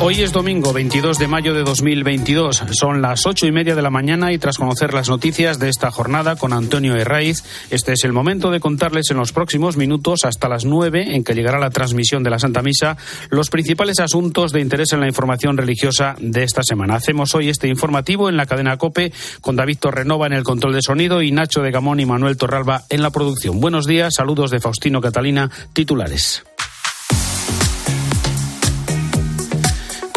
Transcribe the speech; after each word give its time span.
Hoy 0.00 0.22
es 0.22 0.32
domingo 0.32 0.72
22 0.72 1.18
de 1.18 1.26
mayo 1.26 1.54
de 1.54 1.64
2022. 1.64 2.62
Son 2.70 3.02
las 3.02 3.26
ocho 3.26 3.48
y 3.48 3.52
media 3.52 3.74
de 3.74 3.82
la 3.82 3.90
mañana 3.90 4.32
y 4.32 4.38
tras 4.38 4.56
conocer 4.56 4.94
las 4.94 5.08
noticias 5.08 5.58
de 5.58 5.68
esta 5.68 5.90
jornada 5.90 6.36
con 6.36 6.52
Antonio 6.52 6.94
Herraiz, 6.94 7.42
este 7.70 7.94
es 7.94 8.04
el 8.04 8.12
momento 8.12 8.52
de 8.52 8.60
contarles 8.60 9.10
en 9.10 9.16
los 9.16 9.32
próximos 9.32 9.76
minutos 9.76 10.24
hasta 10.24 10.48
las 10.48 10.64
nueve 10.64 11.16
en 11.16 11.24
que 11.24 11.34
llegará 11.34 11.58
la 11.58 11.70
transmisión 11.70 12.22
de 12.22 12.30
la 12.30 12.38
Santa 12.38 12.62
Misa 12.62 12.96
los 13.30 13.50
principales 13.50 13.98
asuntos 13.98 14.52
de 14.52 14.60
interés 14.60 14.92
en 14.92 15.00
la 15.00 15.08
información 15.08 15.56
religiosa 15.56 16.14
de 16.20 16.44
esta 16.44 16.62
semana. 16.62 16.94
Hacemos 16.94 17.34
hoy 17.34 17.48
este 17.48 17.66
informativo 17.66 18.28
en 18.28 18.36
la 18.36 18.46
cadena 18.46 18.76
COPE 18.76 19.12
con 19.40 19.56
David 19.56 19.78
Torrenova 19.80 20.28
en 20.28 20.32
el 20.32 20.44
control 20.44 20.74
de 20.74 20.82
sonido 20.82 21.22
y 21.22 21.32
Nacho 21.32 21.60
de 21.60 21.72
Gamón 21.72 21.98
y 21.98 22.06
Manuel 22.06 22.36
Torralba 22.36 22.84
en 22.88 23.02
la 23.02 23.10
producción. 23.10 23.58
Buenos 23.58 23.86
días, 23.86 24.14
saludos 24.14 24.52
de 24.52 24.60
Faustino 24.60 25.00
Catalina, 25.00 25.50
titulares. 25.72 26.44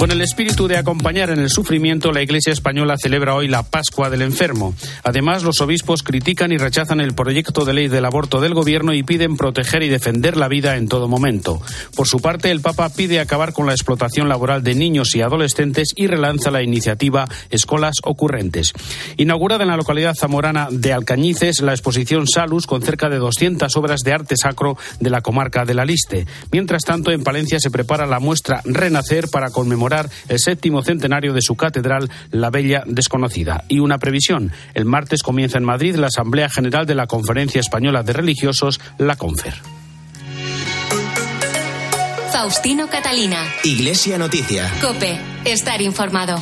Con 0.02 0.10
el 0.10 0.24
espíritu 0.24 0.68
de 0.68 0.78
acompañar 0.78 1.30
en 1.30 1.38
el 1.38 1.52
sufrimiento, 1.52 2.12
la 2.12 2.24
Iglesia 2.24 2.52
española 2.52 2.96
celebra 2.98 3.36
hoy 3.36 3.48
la 3.48 3.62
Pascua 3.62 4.10
del 4.10 4.24
Enfermo. 4.24 4.74
Además, 5.04 5.44
los 5.44 5.62
obispos 5.62 6.02
critican 6.02 6.52
y 6.52 6.58
rechazan 6.58 7.02
el 7.02 7.14
proyecto 7.14 7.66
de 7.66 7.74
ley 7.76 7.88
del 7.88 8.06
aborto 8.06 8.42
del 8.42 8.56
Gobierno 8.56 8.96
y 8.96 9.04
piden 9.04 9.38
proteger 9.38 9.84
y 9.84 9.90
defender 9.90 10.38
la 10.38 10.48
vida 10.48 10.76
en 10.78 10.88
todo 10.88 11.08
momento. 11.08 11.62
Por 11.96 12.08
su 12.08 12.20
parte, 12.20 12.50
el 12.50 12.62
Papa 12.62 12.90
pide 12.90 13.20
acabar 13.20 13.54
con 13.54 13.68
la 13.68 13.74
explotación 13.74 14.28
laboral 14.28 14.64
de 14.64 14.74
niños 14.74 15.16
y 15.16 15.22
adolescentes 15.22 15.90
y 15.96 16.08
relanza 16.08 16.50
la 16.50 16.64
iniciativa 16.64 17.28
Escolas 17.52 17.98
Ocurrentes. 18.04 18.74
Inaugurada 19.18 19.66
en 19.66 19.70
la 19.70 19.78
localidad 19.78 20.16
zamorana 20.16 20.70
de 20.72 20.94
Alcañices 20.94 21.62
la 21.62 21.74
exposición 21.74 22.26
Salus 22.26 22.66
con 22.66 22.82
cerca 22.82 23.08
de 23.08 23.20
200 23.20 23.78
obras 23.78 24.00
de 24.00 24.14
arte 24.14 24.36
sacro 24.36 24.80
de 25.00 25.12
la 25.12 25.22
comarca 25.22 25.64
de 25.64 25.76
la 25.76 25.86
Liste. 25.86 26.26
Mientras 26.52 26.82
tanto, 26.86 27.12
en 27.12 27.22
Palencia 27.24 27.60
se 27.60 27.70
prepara 27.70 28.08
la 28.08 28.20
muestra 28.20 28.64
Renacer 28.66 29.28
para 29.28 29.52
conmemorar 29.52 29.91
el 30.28 30.40
séptimo 30.40 30.82
centenario 30.82 31.34
de 31.34 31.42
su 31.42 31.56
catedral, 31.56 32.10
la 32.32 32.50
Bella 32.50 32.84
Desconocida. 32.86 33.64
Y 33.68 33.80
una 33.80 33.98
previsión. 33.98 34.52
El 34.74 34.86
martes 34.86 35.24
comienza 35.24 35.58
en 35.58 35.66
Madrid 35.66 35.96
la 35.96 36.08
Asamblea 36.08 36.50
General 36.50 36.86
de 36.86 36.96
la 36.96 37.08
Conferencia 37.08 37.60
Española 37.60 38.04
de 38.04 38.14
Religiosos, 38.14 38.80
la 38.98 39.16
CONFER. 39.16 39.56
Faustino 42.32 42.88
Catalina. 42.88 43.38
Iglesia 43.64 44.18
Noticia. 44.18 44.72
Cope, 44.82 45.20
estar 45.46 45.82
informado. 45.82 46.42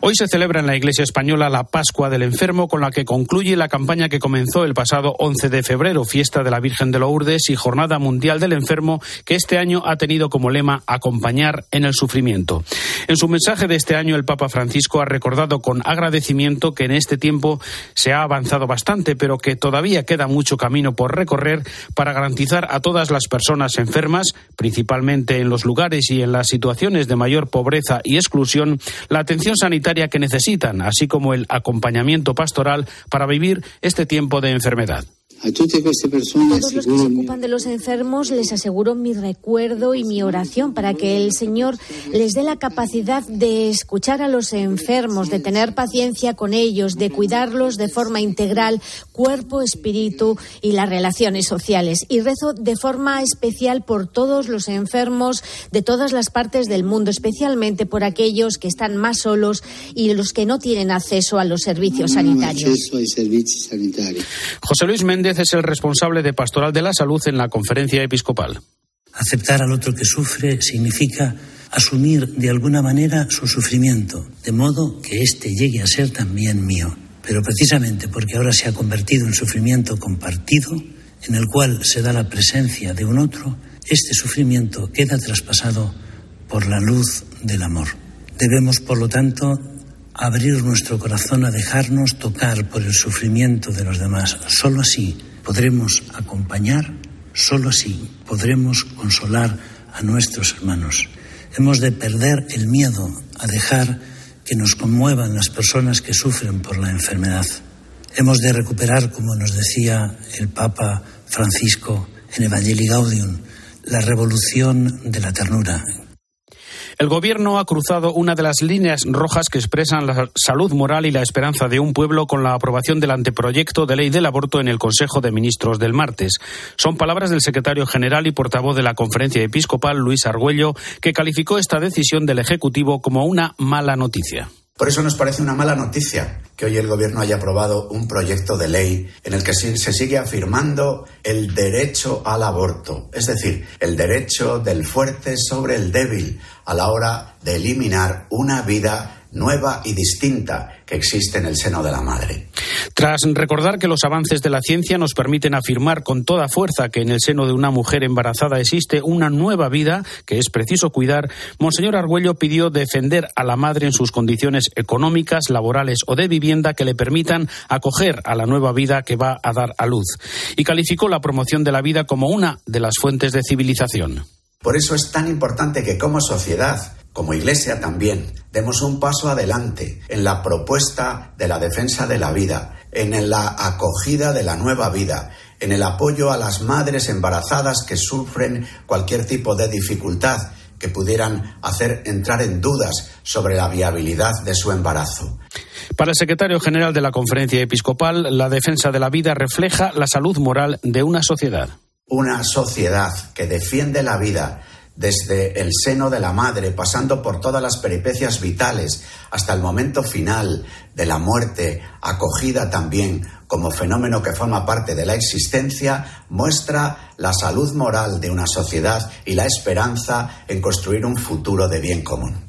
Hoy 0.00 0.14
se 0.14 0.28
celebra 0.28 0.60
en 0.60 0.66
la 0.66 0.76
Iglesia 0.76 1.02
Española 1.02 1.48
la 1.48 1.64
Pascua 1.64 2.10
del 2.10 2.22
Enfermo, 2.22 2.68
con 2.68 2.82
la 2.82 2.90
que 2.90 3.06
concluye 3.06 3.56
la 3.56 3.68
campaña 3.68 4.10
que 4.10 4.18
comenzó 4.18 4.64
el 4.64 4.74
pasado 4.74 5.16
11 5.18 5.48
de 5.48 5.62
febrero, 5.62 6.04
fiesta 6.04 6.42
de 6.44 6.50
la 6.50 6.60
Virgen 6.60 6.92
de 6.92 6.98
Lourdes 6.98 7.48
y 7.48 7.56
Jornada 7.56 7.98
Mundial 7.98 8.38
del 8.38 8.52
Enfermo, 8.52 9.00
que 9.24 9.34
este 9.34 9.56
año 9.56 9.82
ha 9.86 9.96
tenido 9.96 10.28
como 10.28 10.50
lema 10.50 10.82
acompañar 10.86 11.64
en 11.70 11.84
el 11.84 11.94
sufrimiento. 11.94 12.62
En 13.08 13.16
su 13.16 13.26
mensaje 13.26 13.68
de 13.68 13.76
este 13.76 13.96
año, 13.96 14.16
el 14.16 14.26
Papa 14.26 14.50
Francisco 14.50 15.00
ha 15.00 15.06
recordado 15.06 15.60
con 15.60 15.80
agradecimiento 15.84 16.72
que 16.72 16.84
en 16.84 16.92
este 16.92 17.16
tiempo 17.16 17.58
se 17.94 18.12
ha 18.12 18.22
avanzado 18.22 18.66
bastante, 18.66 19.16
pero 19.16 19.38
que 19.38 19.56
todavía 19.56 20.04
queda 20.04 20.26
mucho 20.26 20.58
camino 20.58 20.94
por 20.94 21.16
recorrer 21.16 21.62
para 21.94 22.12
garantizar 22.12 22.68
a 22.70 22.80
todas 22.80 23.10
las 23.10 23.28
personas 23.28 23.78
enfermas, 23.78 24.28
principalmente 24.56 25.38
en 25.40 25.48
los 25.48 25.64
lugares 25.64 26.10
y 26.10 26.20
en 26.20 26.32
las 26.32 26.48
situaciones 26.48 27.08
de 27.08 27.16
mayor 27.16 27.48
pobreza 27.48 28.02
y 28.04 28.16
exclusión, 28.16 28.78
la 29.08 29.20
atención 29.20 29.56
sanitaria 29.56 29.85
que 30.08 30.18
necesitan, 30.18 30.82
así 30.82 31.06
como 31.08 31.32
el 31.32 31.46
acompañamiento 31.48 32.34
pastoral 32.34 32.86
para 33.10 33.26
vivir 33.26 33.64
este 33.80 34.04
tiempo 34.04 34.40
de 34.40 34.50
enfermedad. 34.50 35.04
A 35.42 35.52
todos 35.52 35.72
los 35.84 36.72
que 36.72 36.82
se 36.82 36.90
ocupan 36.90 37.40
de 37.40 37.48
los 37.48 37.66
enfermos 37.66 38.30
les 38.30 38.52
aseguro 38.52 38.94
mi 38.94 39.12
recuerdo 39.12 39.94
y 39.94 40.02
mi 40.02 40.22
oración 40.22 40.72
para 40.72 40.94
que 40.94 41.18
el 41.18 41.32
Señor 41.32 41.76
les 42.10 42.32
dé 42.32 42.42
la 42.42 42.56
capacidad 42.56 43.22
de 43.26 43.68
escuchar 43.68 44.22
a 44.22 44.28
los 44.28 44.52
enfermos, 44.54 45.28
de 45.28 45.38
tener 45.38 45.74
paciencia 45.74 46.34
con 46.34 46.54
ellos, 46.54 46.94
de 46.94 47.10
cuidarlos 47.10 47.76
de 47.76 47.88
forma 47.88 48.20
integral, 48.20 48.80
cuerpo, 49.12 49.60
espíritu 49.60 50.38
y 50.62 50.72
las 50.72 50.88
relaciones 50.88 51.46
sociales. 51.46 52.06
Y 52.08 52.20
rezo 52.20 52.54
de 52.54 52.76
forma 52.76 53.22
especial 53.22 53.84
por 53.84 54.06
todos 54.06 54.48
los 54.48 54.68
enfermos 54.68 55.44
de 55.70 55.82
todas 55.82 56.12
las 56.12 56.30
partes 56.30 56.66
del 56.66 56.82
mundo, 56.82 57.10
especialmente 57.10 57.84
por 57.84 58.04
aquellos 58.04 58.56
que 58.56 58.68
están 58.68 58.96
más 58.96 59.18
solos 59.18 59.62
y 59.94 60.12
los 60.14 60.32
que 60.32 60.46
no 60.46 60.58
tienen 60.58 60.90
acceso 60.90 61.38
a 61.38 61.44
los 61.44 61.60
servicios 61.60 62.12
sanitarios. 62.12 62.90
José 64.60 64.86
Luis 64.86 65.04
Méndez 65.04 65.25
es 65.30 65.52
el 65.54 65.62
responsable 65.62 66.22
de 66.22 66.32
Pastoral 66.32 66.72
de 66.72 66.82
la 66.82 66.92
Salud 66.92 67.20
en 67.26 67.36
la 67.36 67.48
conferencia 67.48 68.02
episcopal. 68.02 68.60
Aceptar 69.12 69.62
al 69.62 69.72
otro 69.72 69.94
que 69.94 70.04
sufre 70.04 70.60
significa 70.62 71.34
asumir 71.72 72.34
de 72.34 72.50
alguna 72.50 72.80
manera 72.80 73.26
su 73.28 73.46
sufrimiento, 73.46 74.26
de 74.44 74.52
modo 74.52 75.00
que 75.00 75.22
éste 75.22 75.50
llegue 75.50 75.82
a 75.82 75.86
ser 75.86 76.10
también 76.10 76.64
mío. 76.64 76.96
Pero 77.22 77.42
precisamente 77.42 78.08
porque 78.08 78.36
ahora 78.36 78.52
se 78.52 78.68
ha 78.68 78.72
convertido 78.72 79.26
en 79.26 79.34
sufrimiento 79.34 79.96
compartido, 79.96 80.70
en 81.24 81.34
el 81.34 81.46
cual 81.46 81.84
se 81.84 82.02
da 82.02 82.12
la 82.12 82.28
presencia 82.28 82.94
de 82.94 83.04
un 83.04 83.18
otro, 83.18 83.56
este 83.88 84.14
sufrimiento 84.14 84.90
queda 84.92 85.18
traspasado 85.18 85.92
por 86.48 86.68
la 86.68 86.78
luz 86.78 87.24
del 87.42 87.62
amor. 87.62 87.88
Debemos, 88.38 88.78
por 88.80 88.98
lo 88.98 89.08
tanto, 89.08 89.58
abrir 90.18 90.64
nuestro 90.64 90.98
corazón 90.98 91.44
a 91.44 91.50
dejarnos 91.50 92.18
tocar 92.18 92.68
por 92.68 92.82
el 92.82 92.94
sufrimiento 92.94 93.70
de 93.70 93.84
los 93.84 93.98
demás. 93.98 94.38
Solo 94.46 94.80
así 94.80 95.18
podremos 95.44 96.02
acompañar, 96.14 96.90
solo 97.34 97.68
así 97.68 98.10
podremos 98.26 98.84
consolar 98.84 99.58
a 99.92 100.02
nuestros 100.02 100.54
hermanos. 100.54 101.08
Hemos 101.56 101.80
de 101.80 101.92
perder 101.92 102.46
el 102.50 102.66
miedo 102.68 103.08
a 103.38 103.46
dejar 103.46 104.00
que 104.44 104.56
nos 104.56 104.74
conmuevan 104.74 105.34
las 105.34 105.50
personas 105.50 106.00
que 106.00 106.14
sufren 106.14 106.60
por 106.60 106.78
la 106.78 106.90
enfermedad. 106.90 107.46
Hemos 108.16 108.38
de 108.38 108.52
recuperar, 108.52 109.10
como 109.10 109.34
nos 109.34 109.52
decía 109.52 110.16
el 110.38 110.48
Papa 110.48 111.02
Francisco 111.26 112.08
en 112.34 112.44
Evangelii 112.44 112.88
Gaudium, 112.88 113.38
la 113.84 114.00
revolución 114.00 115.10
de 115.10 115.20
la 115.20 115.32
ternura, 115.32 115.84
el 116.98 117.08
Gobierno 117.08 117.58
ha 117.58 117.64
cruzado 117.66 118.12
una 118.12 118.34
de 118.34 118.42
las 118.42 118.62
líneas 118.62 119.02
rojas 119.06 119.48
que 119.50 119.58
expresan 119.58 120.06
la 120.06 120.30
salud 120.34 120.72
moral 120.72 121.04
y 121.04 121.10
la 121.10 121.22
esperanza 121.22 121.68
de 121.68 121.78
un 121.78 121.92
pueblo 121.92 122.26
con 122.26 122.42
la 122.42 122.54
aprobación 122.54 123.00
del 123.00 123.10
anteproyecto 123.10 123.84
de 123.84 123.96
ley 123.96 124.10
del 124.10 124.24
aborto 124.24 124.60
en 124.60 124.68
el 124.68 124.78
Consejo 124.78 125.20
de 125.20 125.30
Ministros 125.30 125.78
del 125.78 125.92
martes. 125.92 126.38
Son 126.76 126.96
palabras 126.96 127.30
del 127.30 127.42
secretario 127.42 127.86
general 127.86 128.26
y 128.26 128.32
portavoz 128.32 128.76
de 128.76 128.82
la 128.82 128.94
Conferencia 128.94 129.42
Episcopal, 129.42 129.98
Luis 129.98 130.26
Argüello, 130.26 130.74
que 131.02 131.12
calificó 131.12 131.58
esta 131.58 131.80
decisión 131.80 132.24
del 132.24 132.38
Ejecutivo 132.38 133.02
como 133.02 133.26
una 133.26 133.54
mala 133.58 133.96
noticia. 133.96 134.48
Por 134.76 134.88
eso 134.88 135.02
nos 135.02 135.14
parece 135.14 135.40
una 135.40 135.54
mala 135.54 135.74
noticia 135.74 136.42
que 136.54 136.66
hoy 136.66 136.76
el 136.76 136.86
Gobierno 136.86 137.20
haya 137.20 137.36
aprobado 137.36 137.88
un 137.88 138.06
proyecto 138.06 138.58
de 138.58 138.68
ley 138.68 139.10
en 139.24 139.32
el 139.32 139.42
que 139.42 139.54
se 139.54 139.92
sigue 139.92 140.18
afirmando 140.18 141.06
el 141.22 141.54
derecho 141.54 142.22
al 142.26 142.42
aborto, 142.42 143.08
es 143.14 143.26
decir, 143.26 143.66
el 143.80 143.96
derecho 143.96 144.58
del 144.58 144.84
fuerte 144.84 145.36
sobre 145.38 145.76
el 145.76 145.92
débil 145.92 146.38
a 146.66 146.74
la 146.74 146.90
hora 146.90 147.36
de 147.42 147.56
eliminar 147.56 148.26
una 148.30 148.62
vida 148.62 149.16
nueva 149.32 149.82
y 149.84 149.92
distinta 149.92 150.72
que 150.84 150.96
existe 150.96 151.38
en 151.38 151.46
el 151.46 151.56
seno 151.56 151.82
de 151.82 151.92
la 151.92 152.00
madre. 152.00 152.48
Tras 152.94 153.20
recordar 153.34 153.78
que 153.78 153.88
los 153.88 154.04
avances 154.04 154.40
de 154.40 154.50
la 154.50 154.60
ciencia 154.60 154.98
nos 154.98 155.12
permiten 155.12 155.54
afirmar 155.54 156.02
con 156.02 156.24
toda 156.24 156.48
fuerza 156.48 156.88
que 156.88 157.02
en 157.02 157.10
el 157.10 157.20
seno 157.20 157.46
de 157.46 157.52
una 157.52 157.70
mujer 157.70 158.04
embarazada 158.04 158.58
existe 158.60 159.00
una 159.02 159.28
nueva 159.28 159.68
vida 159.68 160.04
que 160.24 160.38
es 160.38 160.48
preciso 160.50 160.90
cuidar, 160.90 161.30
Monseñor 161.58 161.96
Argüello 161.96 162.34
pidió 162.34 162.70
defender 162.70 163.28
a 163.36 163.44
la 163.44 163.56
madre 163.56 163.86
en 163.86 163.92
sus 163.92 164.10
condiciones 164.10 164.70
económicas, 164.74 165.50
laborales 165.50 166.00
o 166.06 166.16
de 166.16 166.28
vivienda 166.28 166.74
que 166.74 166.84
le 166.84 166.94
permitan 166.94 167.48
acoger 167.68 168.20
a 168.24 168.34
la 168.34 168.46
nueva 168.46 168.72
vida 168.72 169.02
que 169.02 169.16
va 169.16 169.38
a 169.42 169.52
dar 169.52 169.74
a 169.76 169.86
luz 169.86 170.06
y 170.56 170.64
calificó 170.64 171.08
la 171.08 171.20
promoción 171.20 171.64
de 171.64 171.72
la 171.72 171.82
vida 171.82 172.04
como 172.04 172.28
una 172.28 172.58
de 172.66 172.80
las 172.80 172.94
fuentes 173.00 173.32
de 173.32 173.42
civilización. 173.46 174.35
Por 174.66 174.76
eso 174.76 174.96
es 174.96 175.12
tan 175.12 175.28
importante 175.28 175.84
que 175.84 175.96
como 175.96 176.20
sociedad 176.20 176.94
como 177.12 177.34
Iglesia 177.34 177.78
también, 177.78 178.32
demos 178.50 178.82
un 178.82 178.98
paso 178.98 179.30
adelante 179.30 180.02
en 180.08 180.24
la 180.24 180.42
propuesta 180.42 181.34
de 181.38 181.46
la 181.46 181.60
defensa 181.60 182.08
de 182.08 182.18
la 182.18 182.32
vida, 182.32 182.74
en 182.90 183.30
la 183.30 183.54
acogida 183.56 184.32
de 184.32 184.42
la 184.42 184.56
nueva 184.56 184.90
vida, 184.90 185.30
en 185.60 185.70
el 185.70 185.84
apoyo 185.84 186.32
a 186.32 186.36
las 186.36 186.62
madres 186.62 187.08
embarazadas 187.08 187.84
que 187.86 187.96
sufren 187.96 188.66
cualquier 188.86 189.24
tipo 189.24 189.54
de 189.54 189.68
dificultad 189.68 190.50
que 190.80 190.88
pudieran 190.88 191.58
hacer 191.62 192.02
entrar 192.04 192.42
en 192.42 192.60
dudas 192.60 193.12
sobre 193.22 193.54
la 193.54 193.68
viabilidad 193.68 194.32
de 194.44 194.56
su 194.56 194.72
embarazo. 194.72 195.38
Para 195.96 196.10
el 196.10 196.16
secretario 196.18 196.58
general 196.58 196.92
de 196.92 197.02
la 197.02 197.12
Conferencia 197.12 197.60
Episcopal, 197.60 198.36
la 198.36 198.48
defensa 198.48 198.90
de 198.90 198.98
la 198.98 199.10
vida 199.10 199.32
refleja 199.32 199.92
la 199.94 200.08
salud 200.08 200.36
moral 200.38 200.80
de 200.82 201.04
una 201.04 201.22
sociedad. 201.22 201.68
Una 202.08 202.44
sociedad 202.44 203.12
que 203.34 203.48
defiende 203.48 204.04
la 204.04 204.16
vida 204.16 204.62
desde 204.94 205.60
el 205.60 205.72
seno 205.72 206.08
de 206.08 206.20
la 206.20 206.32
madre, 206.32 206.70
pasando 206.70 207.20
por 207.20 207.40
todas 207.40 207.60
las 207.60 207.78
peripecias 207.78 208.40
vitales, 208.40 209.02
hasta 209.32 209.52
el 209.52 209.60
momento 209.60 210.04
final 210.04 210.64
de 210.94 211.04
la 211.04 211.18
muerte, 211.18 211.82
acogida 212.00 212.70
también 212.70 213.26
como 213.48 213.72
fenómeno 213.72 214.22
que 214.22 214.34
forma 214.34 214.64
parte 214.64 214.94
de 214.94 215.04
la 215.04 215.14
existencia, 215.14 216.24
muestra 216.28 217.10
la 217.16 217.32
salud 217.32 217.72
moral 217.74 218.20
de 218.20 218.30
una 218.30 218.46
sociedad 218.46 219.10
y 219.24 219.34
la 219.34 219.46
esperanza 219.46 220.44
en 220.46 220.62
construir 220.62 221.04
un 221.04 221.16
futuro 221.16 221.66
de 221.66 221.80
bien 221.80 222.04
común. 222.04 222.45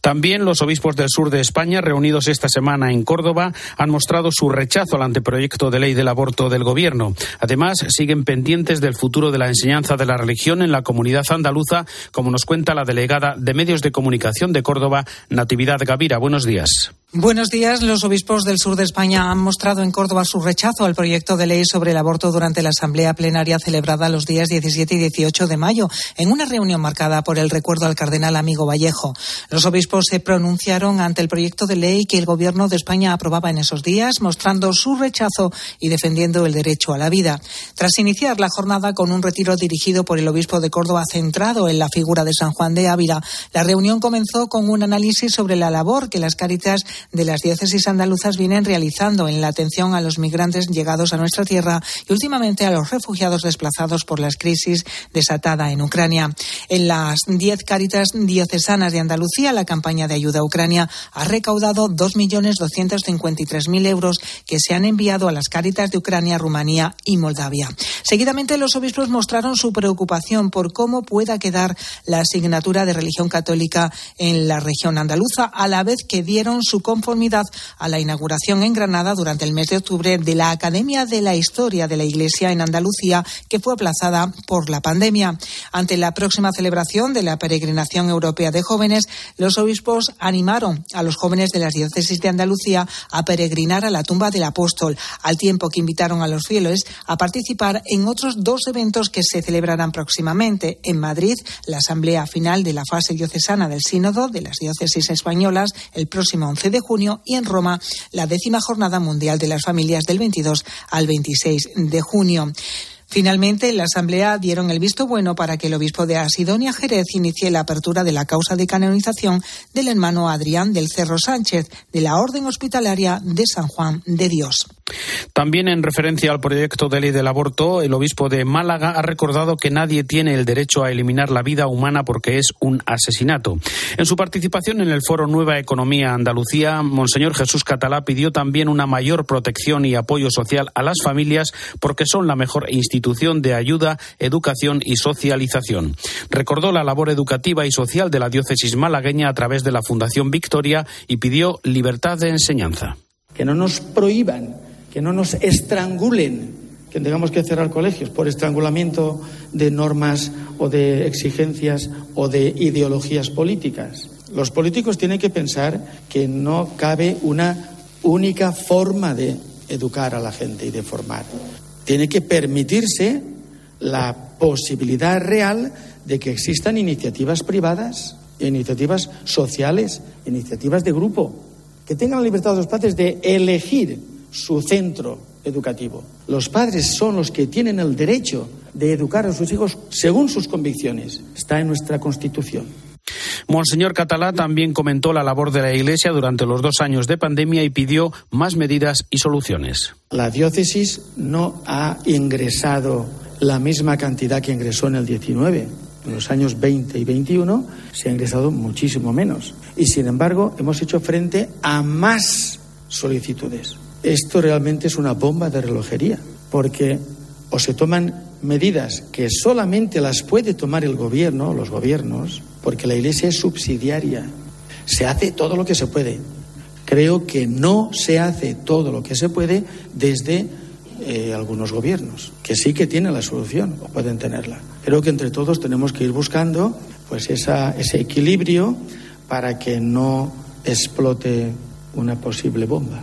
También 0.00 0.44
los 0.44 0.62
obispos 0.62 0.96
del 0.96 1.08
sur 1.08 1.30
de 1.30 1.40
España, 1.40 1.80
reunidos 1.80 2.28
esta 2.28 2.48
semana 2.48 2.90
en 2.90 3.04
Córdoba, 3.04 3.52
han 3.76 3.90
mostrado 3.90 4.30
su 4.32 4.48
rechazo 4.48 4.96
al 4.96 5.02
anteproyecto 5.02 5.70
de 5.70 5.80
ley 5.80 5.94
del 5.94 6.08
aborto 6.08 6.48
del 6.48 6.64
Gobierno. 6.64 7.14
Además, 7.38 7.84
siguen 7.88 8.24
pendientes 8.24 8.80
del 8.80 8.96
futuro 8.96 9.30
de 9.30 9.38
la 9.38 9.48
enseñanza 9.48 9.96
de 9.96 10.06
la 10.06 10.16
religión 10.16 10.62
en 10.62 10.72
la 10.72 10.82
comunidad 10.82 11.24
andaluza, 11.30 11.86
como 12.12 12.30
nos 12.30 12.44
cuenta 12.44 12.74
la 12.74 12.84
delegada 12.84 13.34
de 13.36 13.54
Medios 13.54 13.82
de 13.82 13.92
Comunicación 13.92 14.52
de 14.52 14.62
Córdoba, 14.62 15.04
Natividad 15.28 15.80
Gavira. 15.84 16.18
Buenos 16.18 16.44
días. 16.44 16.92
Buenos 17.12 17.48
días. 17.48 17.82
Los 17.82 18.04
obispos 18.04 18.44
del 18.44 18.60
sur 18.60 18.76
de 18.76 18.84
España 18.84 19.32
han 19.32 19.38
mostrado 19.38 19.82
en 19.82 19.90
Córdoba 19.90 20.24
su 20.24 20.38
rechazo 20.38 20.84
al 20.84 20.94
proyecto 20.94 21.36
de 21.36 21.48
ley 21.48 21.64
sobre 21.64 21.90
el 21.90 21.96
aborto 21.96 22.30
durante 22.30 22.62
la 22.62 22.68
asamblea 22.68 23.14
plenaria 23.14 23.58
celebrada 23.58 24.08
los 24.08 24.26
días 24.26 24.46
17 24.46 24.94
y 24.94 24.98
18 24.98 25.48
de 25.48 25.56
mayo, 25.56 25.88
en 26.16 26.30
una 26.30 26.44
reunión 26.44 26.80
marcada 26.80 27.24
por 27.24 27.40
el 27.40 27.50
recuerdo 27.50 27.86
al 27.86 27.96
cardenal 27.96 28.36
amigo 28.36 28.64
Vallejo. 28.64 29.12
Los 29.48 29.66
obispos 29.66 30.04
se 30.08 30.20
pronunciaron 30.20 31.00
ante 31.00 31.20
el 31.20 31.26
proyecto 31.26 31.66
de 31.66 31.74
ley 31.74 32.04
que 32.04 32.16
el 32.16 32.26
gobierno 32.26 32.68
de 32.68 32.76
España 32.76 33.12
aprobaba 33.12 33.50
en 33.50 33.58
esos 33.58 33.82
días, 33.82 34.20
mostrando 34.20 34.72
su 34.72 34.94
rechazo 34.94 35.50
y 35.80 35.88
defendiendo 35.88 36.46
el 36.46 36.52
derecho 36.52 36.92
a 36.92 36.98
la 36.98 37.10
vida. 37.10 37.40
Tras 37.74 37.98
iniciar 37.98 38.38
la 38.38 38.48
jornada 38.48 38.92
con 38.92 39.10
un 39.10 39.20
retiro 39.20 39.56
dirigido 39.56 40.04
por 40.04 40.20
el 40.20 40.28
obispo 40.28 40.60
de 40.60 40.70
Córdoba 40.70 41.02
centrado 41.10 41.68
en 41.68 41.80
la 41.80 41.88
figura 41.88 42.22
de 42.22 42.34
San 42.38 42.52
Juan 42.52 42.74
de 42.74 42.86
Ávila, 42.86 43.20
la 43.52 43.64
reunión 43.64 43.98
comenzó 43.98 44.46
con 44.46 44.70
un 44.70 44.84
análisis 44.84 45.34
sobre 45.34 45.56
la 45.56 45.70
labor 45.70 46.08
que 46.08 46.20
las 46.20 46.36
Cáritas 46.36 46.84
de 47.12 47.24
las 47.24 47.40
diócesis 47.40 47.88
andaluzas 47.88 48.36
vienen 48.36 48.64
realizando 48.64 49.28
en 49.28 49.40
la 49.40 49.48
atención 49.48 49.94
a 49.94 50.00
los 50.00 50.18
migrantes 50.18 50.66
llegados 50.68 51.12
a 51.12 51.16
nuestra 51.16 51.44
tierra 51.44 51.82
y 52.08 52.12
últimamente 52.12 52.66
a 52.66 52.70
los 52.70 52.90
refugiados 52.90 53.42
desplazados 53.42 54.04
por 54.04 54.20
las 54.20 54.36
crisis 54.36 54.84
desatada 55.12 55.70
en 55.72 55.82
Ucrania. 55.82 56.30
En 56.68 56.88
las 56.88 57.18
diez 57.26 57.64
cáritas 57.64 58.08
diocesanas 58.14 58.92
de 58.92 59.00
Andalucía, 59.00 59.52
la 59.52 59.64
campaña 59.64 60.08
de 60.08 60.14
ayuda 60.14 60.40
a 60.40 60.44
Ucrania 60.44 60.88
ha 61.12 61.24
recaudado 61.24 61.88
2.253.000 61.88 63.86
euros 63.86 64.18
que 64.46 64.58
se 64.58 64.74
han 64.74 64.84
enviado 64.84 65.28
a 65.28 65.32
las 65.32 65.48
cáritas 65.48 65.90
de 65.90 65.98
Ucrania, 65.98 66.38
Rumanía 66.38 66.94
y 67.04 67.16
Moldavia. 67.16 67.68
Seguidamente, 68.02 68.58
los 68.58 68.76
obispos 68.76 69.08
mostraron 69.08 69.56
su 69.56 69.72
preocupación 69.72 70.50
por 70.50 70.72
cómo 70.72 71.02
pueda 71.02 71.38
quedar 71.38 71.76
la 72.04 72.20
asignatura 72.20 72.84
de 72.84 72.92
religión 72.92 73.28
católica 73.28 73.92
en 74.18 74.48
la 74.48 74.60
región 74.60 74.98
andaluza, 74.98 75.44
a 75.44 75.68
la 75.68 75.82
vez 75.82 75.98
que 76.08 76.22
dieron 76.22 76.62
su 76.62 76.80
conformidad 76.90 77.46
a 77.78 77.86
la 77.86 78.00
inauguración 78.00 78.64
en 78.64 78.72
Granada 78.72 79.14
durante 79.14 79.44
el 79.44 79.52
mes 79.52 79.68
de 79.68 79.76
octubre 79.76 80.18
de 80.18 80.34
la 80.34 80.50
Academia 80.50 81.06
de 81.06 81.22
la 81.22 81.36
Historia 81.36 81.86
de 81.86 81.96
la 81.96 82.02
Iglesia 82.02 82.50
en 82.50 82.60
Andalucía, 82.60 83.24
que 83.48 83.60
fue 83.60 83.74
aplazada 83.74 84.32
por 84.48 84.68
la 84.68 84.80
pandemia. 84.80 85.38
Ante 85.70 85.96
la 85.96 86.14
próxima 86.14 86.50
celebración 86.50 87.12
de 87.12 87.22
la 87.22 87.38
peregrinación 87.38 88.10
europea 88.10 88.50
de 88.50 88.62
jóvenes, 88.62 89.04
los 89.36 89.56
obispos 89.56 90.10
animaron 90.18 90.84
a 90.92 91.04
los 91.04 91.14
jóvenes 91.14 91.50
de 91.50 91.60
las 91.60 91.74
diócesis 91.74 92.18
de 92.18 92.28
Andalucía 92.28 92.88
a 93.12 93.24
peregrinar 93.24 93.84
a 93.84 93.90
la 93.90 94.02
tumba 94.02 94.32
del 94.32 94.42
apóstol, 94.42 94.98
al 95.22 95.36
tiempo 95.36 95.68
que 95.68 95.78
invitaron 95.78 96.22
a 96.22 96.26
los 96.26 96.48
fieles 96.48 96.80
a 97.06 97.16
participar 97.16 97.82
en 97.86 98.08
otros 98.08 98.42
dos 98.42 98.62
eventos 98.66 99.10
que 99.10 99.22
se 99.22 99.42
celebrarán 99.42 99.92
próximamente. 99.92 100.80
En 100.82 100.98
Madrid, 100.98 101.36
la 101.68 101.76
asamblea 101.76 102.26
final 102.26 102.64
de 102.64 102.72
la 102.72 102.82
fase 102.84 103.14
diocesana 103.14 103.68
del 103.68 103.80
Sínodo 103.80 104.26
de 104.26 104.40
las 104.40 104.56
diócesis 104.56 105.08
españolas 105.10 105.70
el 105.92 106.08
próximo 106.08 106.48
11 106.48 106.70
de 106.70 106.79
junio 106.80 107.22
y 107.24 107.36
en 107.36 107.44
Roma 107.44 107.80
la 108.12 108.26
décima 108.26 108.60
Jornada 108.60 109.00
Mundial 109.00 109.38
de 109.38 109.48
las 109.48 109.62
Familias 109.62 110.04
del 110.04 110.18
22 110.18 110.64
al 110.90 111.06
26 111.06 111.68
de 111.76 112.00
junio. 112.00 112.52
Finalmente, 113.10 113.72
la 113.72 113.84
Asamblea 113.84 114.38
dieron 114.38 114.70
el 114.70 114.78
visto 114.78 115.06
bueno 115.06 115.34
para 115.34 115.56
que 115.56 115.66
el 115.66 115.74
obispo 115.74 116.06
de 116.06 116.16
Asidonia 116.16 116.72
Jerez 116.72 117.06
inicie 117.14 117.50
la 117.50 117.60
apertura 117.60 118.04
de 118.04 118.12
la 118.12 118.24
causa 118.24 118.54
de 118.54 118.68
canonización 118.68 119.42
del 119.74 119.88
hermano 119.88 120.28
Adrián 120.28 120.72
del 120.72 120.88
Cerro 120.88 121.18
Sánchez 121.18 121.68
de 121.92 122.00
la 122.02 122.18
Orden 122.18 122.46
Hospitalaria 122.46 123.20
de 123.24 123.42
San 123.52 123.66
Juan 123.66 124.04
de 124.06 124.28
Dios. 124.28 124.79
También 125.32 125.68
en 125.68 125.82
referencia 125.82 126.32
al 126.32 126.40
proyecto 126.40 126.88
de 126.88 127.00
ley 127.00 127.10
del 127.10 127.26
aborto, 127.26 127.82
el 127.82 127.94
obispo 127.94 128.28
de 128.28 128.44
Málaga 128.44 128.90
ha 128.90 129.02
recordado 129.02 129.56
que 129.56 129.70
nadie 129.70 130.04
tiene 130.04 130.34
el 130.34 130.44
derecho 130.44 130.84
a 130.84 130.90
eliminar 130.90 131.30
la 131.30 131.42
vida 131.42 131.66
humana 131.66 132.04
porque 132.04 132.38
es 132.38 132.48
un 132.60 132.82
asesinato. 132.86 133.58
En 133.96 134.06
su 134.06 134.16
participación 134.16 134.80
en 134.80 134.90
el 134.90 135.02
foro 135.06 135.26
Nueva 135.26 135.58
Economía 135.58 136.14
Andalucía, 136.14 136.82
Monseñor 136.82 137.34
Jesús 137.34 137.64
Catalá 137.64 138.04
pidió 138.04 138.32
también 138.32 138.68
una 138.68 138.86
mayor 138.86 139.26
protección 139.26 139.84
y 139.84 139.94
apoyo 139.94 140.28
social 140.30 140.70
a 140.74 140.82
las 140.82 140.98
familias 141.02 141.52
porque 141.80 142.04
son 142.06 142.26
la 142.26 142.36
mejor 142.36 142.66
institución 142.70 143.42
de 143.42 143.54
ayuda, 143.54 143.98
educación 144.18 144.80
y 144.84 144.96
socialización. 144.96 145.96
Recordó 146.30 146.72
la 146.72 146.84
labor 146.84 147.10
educativa 147.10 147.66
y 147.66 147.72
social 147.72 148.10
de 148.10 148.18
la 148.18 148.28
diócesis 148.28 148.76
malagueña 148.76 149.28
a 149.28 149.34
través 149.34 149.64
de 149.64 149.72
la 149.72 149.82
Fundación 149.82 150.30
Victoria 150.30 150.86
y 151.06 151.18
pidió 151.18 151.60
libertad 151.62 152.18
de 152.18 152.30
enseñanza. 152.30 152.96
Que 153.34 153.44
no 153.44 153.54
nos 153.54 153.80
prohíban 153.80 154.56
que 154.90 155.00
no 155.00 155.12
nos 155.12 155.34
estrangulen, 155.34 156.50
que 156.90 157.00
tengamos 157.00 157.30
que 157.30 157.44
cerrar 157.44 157.70
colegios 157.70 158.10
por 158.10 158.26
estrangulamiento 158.26 159.20
de 159.52 159.70
normas 159.70 160.32
o 160.58 160.68
de 160.68 161.06
exigencias 161.06 161.88
o 162.14 162.28
de 162.28 162.48
ideologías 162.48 163.30
políticas. 163.30 164.10
Los 164.34 164.50
políticos 164.50 164.98
tienen 164.98 165.18
que 165.18 165.30
pensar 165.30 165.80
que 166.08 166.28
no 166.28 166.70
cabe 166.76 167.16
una 167.22 167.70
única 168.02 168.52
forma 168.52 169.14
de 169.14 169.36
educar 169.68 170.14
a 170.14 170.20
la 170.20 170.32
gente 170.32 170.66
y 170.66 170.70
de 170.70 170.82
formar. 170.82 171.24
Tiene 171.84 172.08
que 172.08 172.20
permitirse 172.20 173.22
la 173.78 174.14
posibilidad 174.38 175.20
real 175.20 175.72
de 176.04 176.18
que 176.18 176.30
existan 176.30 176.78
iniciativas 176.78 177.42
privadas, 177.42 178.16
iniciativas 178.40 179.10
sociales, 179.24 180.00
iniciativas 180.26 180.82
de 180.82 180.92
grupo, 180.92 181.34
que 181.86 181.94
tengan 181.94 182.20
la 182.20 182.24
libertad 182.24 182.52
de 182.52 182.58
los 182.58 182.66
padres 182.66 182.96
de 182.96 183.18
elegir 183.22 183.98
su 184.30 184.62
centro 184.62 185.18
educativo. 185.44 186.04
Los 186.28 186.48
padres 186.48 186.94
son 186.94 187.16
los 187.16 187.30
que 187.30 187.46
tienen 187.46 187.80
el 187.80 187.96
derecho 187.96 188.48
de 188.74 188.92
educar 188.92 189.26
a 189.26 189.32
sus 189.32 189.52
hijos 189.52 189.78
según 189.90 190.28
sus 190.28 190.48
convicciones. 190.48 191.20
Está 191.34 191.60
en 191.60 191.68
nuestra 191.68 191.98
Constitución. 191.98 192.66
Monseñor 193.48 193.94
Catalá 193.94 194.32
también 194.32 194.72
comentó 194.72 195.12
la 195.12 195.24
labor 195.24 195.50
de 195.50 195.62
la 195.62 195.74
Iglesia 195.74 196.12
durante 196.12 196.46
los 196.46 196.62
dos 196.62 196.80
años 196.80 197.06
de 197.06 197.18
pandemia 197.18 197.64
y 197.64 197.70
pidió 197.70 198.12
más 198.30 198.54
medidas 198.54 199.06
y 199.10 199.18
soluciones. 199.18 199.94
La 200.10 200.30
diócesis 200.30 201.02
no 201.16 201.62
ha 201.66 201.98
ingresado 202.06 203.06
la 203.40 203.58
misma 203.58 203.96
cantidad 203.96 204.40
que 204.40 204.52
ingresó 204.52 204.86
en 204.86 204.96
el 204.96 205.06
19. 205.06 205.68
En 206.06 206.14
los 206.14 206.30
años 206.30 206.60
20 206.60 206.98
y 206.98 207.04
21 207.04 207.66
se 207.92 208.08
ha 208.08 208.12
ingresado 208.12 208.50
muchísimo 208.50 209.12
menos. 209.12 209.54
Y 209.76 209.86
sin 209.86 210.06
embargo, 210.06 210.54
hemos 210.58 210.80
hecho 210.80 211.00
frente 211.00 211.48
a 211.62 211.82
más 211.82 212.60
solicitudes. 212.88 213.76
Esto 214.02 214.40
realmente 214.40 214.86
es 214.86 214.96
una 214.96 215.12
bomba 215.12 215.50
de 215.50 215.60
relojería, 215.60 216.18
porque 216.50 216.98
o 217.50 217.58
se 217.58 217.74
toman 217.74 218.14
medidas 218.42 219.02
que 219.12 219.28
solamente 219.28 220.00
las 220.00 220.22
puede 220.22 220.54
tomar 220.54 220.84
el 220.84 220.96
gobierno, 220.96 221.52
los 221.52 221.70
gobiernos, 221.70 222.42
porque 222.62 222.86
la 222.86 222.94
Iglesia 222.94 223.28
es 223.28 223.38
subsidiaria. 223.38 224.26
Se 224.86 225.06
hace 225.06 225.32
todo 225.32 225.56
lo 225.56 225.64
que 225.64 225.74
se 225.74 225.86
puede. 225.86 226.18
Creo 226.84 227.26
que 227.26 227.46
no 227.46 227.90
se 227.92 228.18
hace 228.18 228.54
todo 228.54 228.90
lo 228.90 229.02
que 229.02 229.14
se 229.14 229.28
puede 229.28 229.64
desde 229.94 230.46
eh, 231.02 231.32
algunos 231.34 231.72
gobiernos, 231.72 232.32
que 232.42 232.56
sí 232.56 232.74
que 232.74 232.86
tienen 232.86 233.12
la 233.12 233.22
solución 233.22 233.76
o 233.80 233.88
pueden 233.88 234.18
tenerla. 234.18 234.60
Creo 234.84 235.02
que 235.02 235.10
entre 235.10 235.30
todos 235.30 235.60
tenemos 235.60 235.92
que 235.92 236.04
ir 236.04 236.12
buscando 236.12 236.76
pues 237.08 237.30
esa, 237.30 237.70
ese 237.78 238.00
equilibrio 238.00 238.76
para 239.28 239.58
que 239.58 239.80
no 239.80 240.32
explote 240.64 241.52
una 241.94 242.16
posible 242.16 242.66
bomba. 242.66 243.02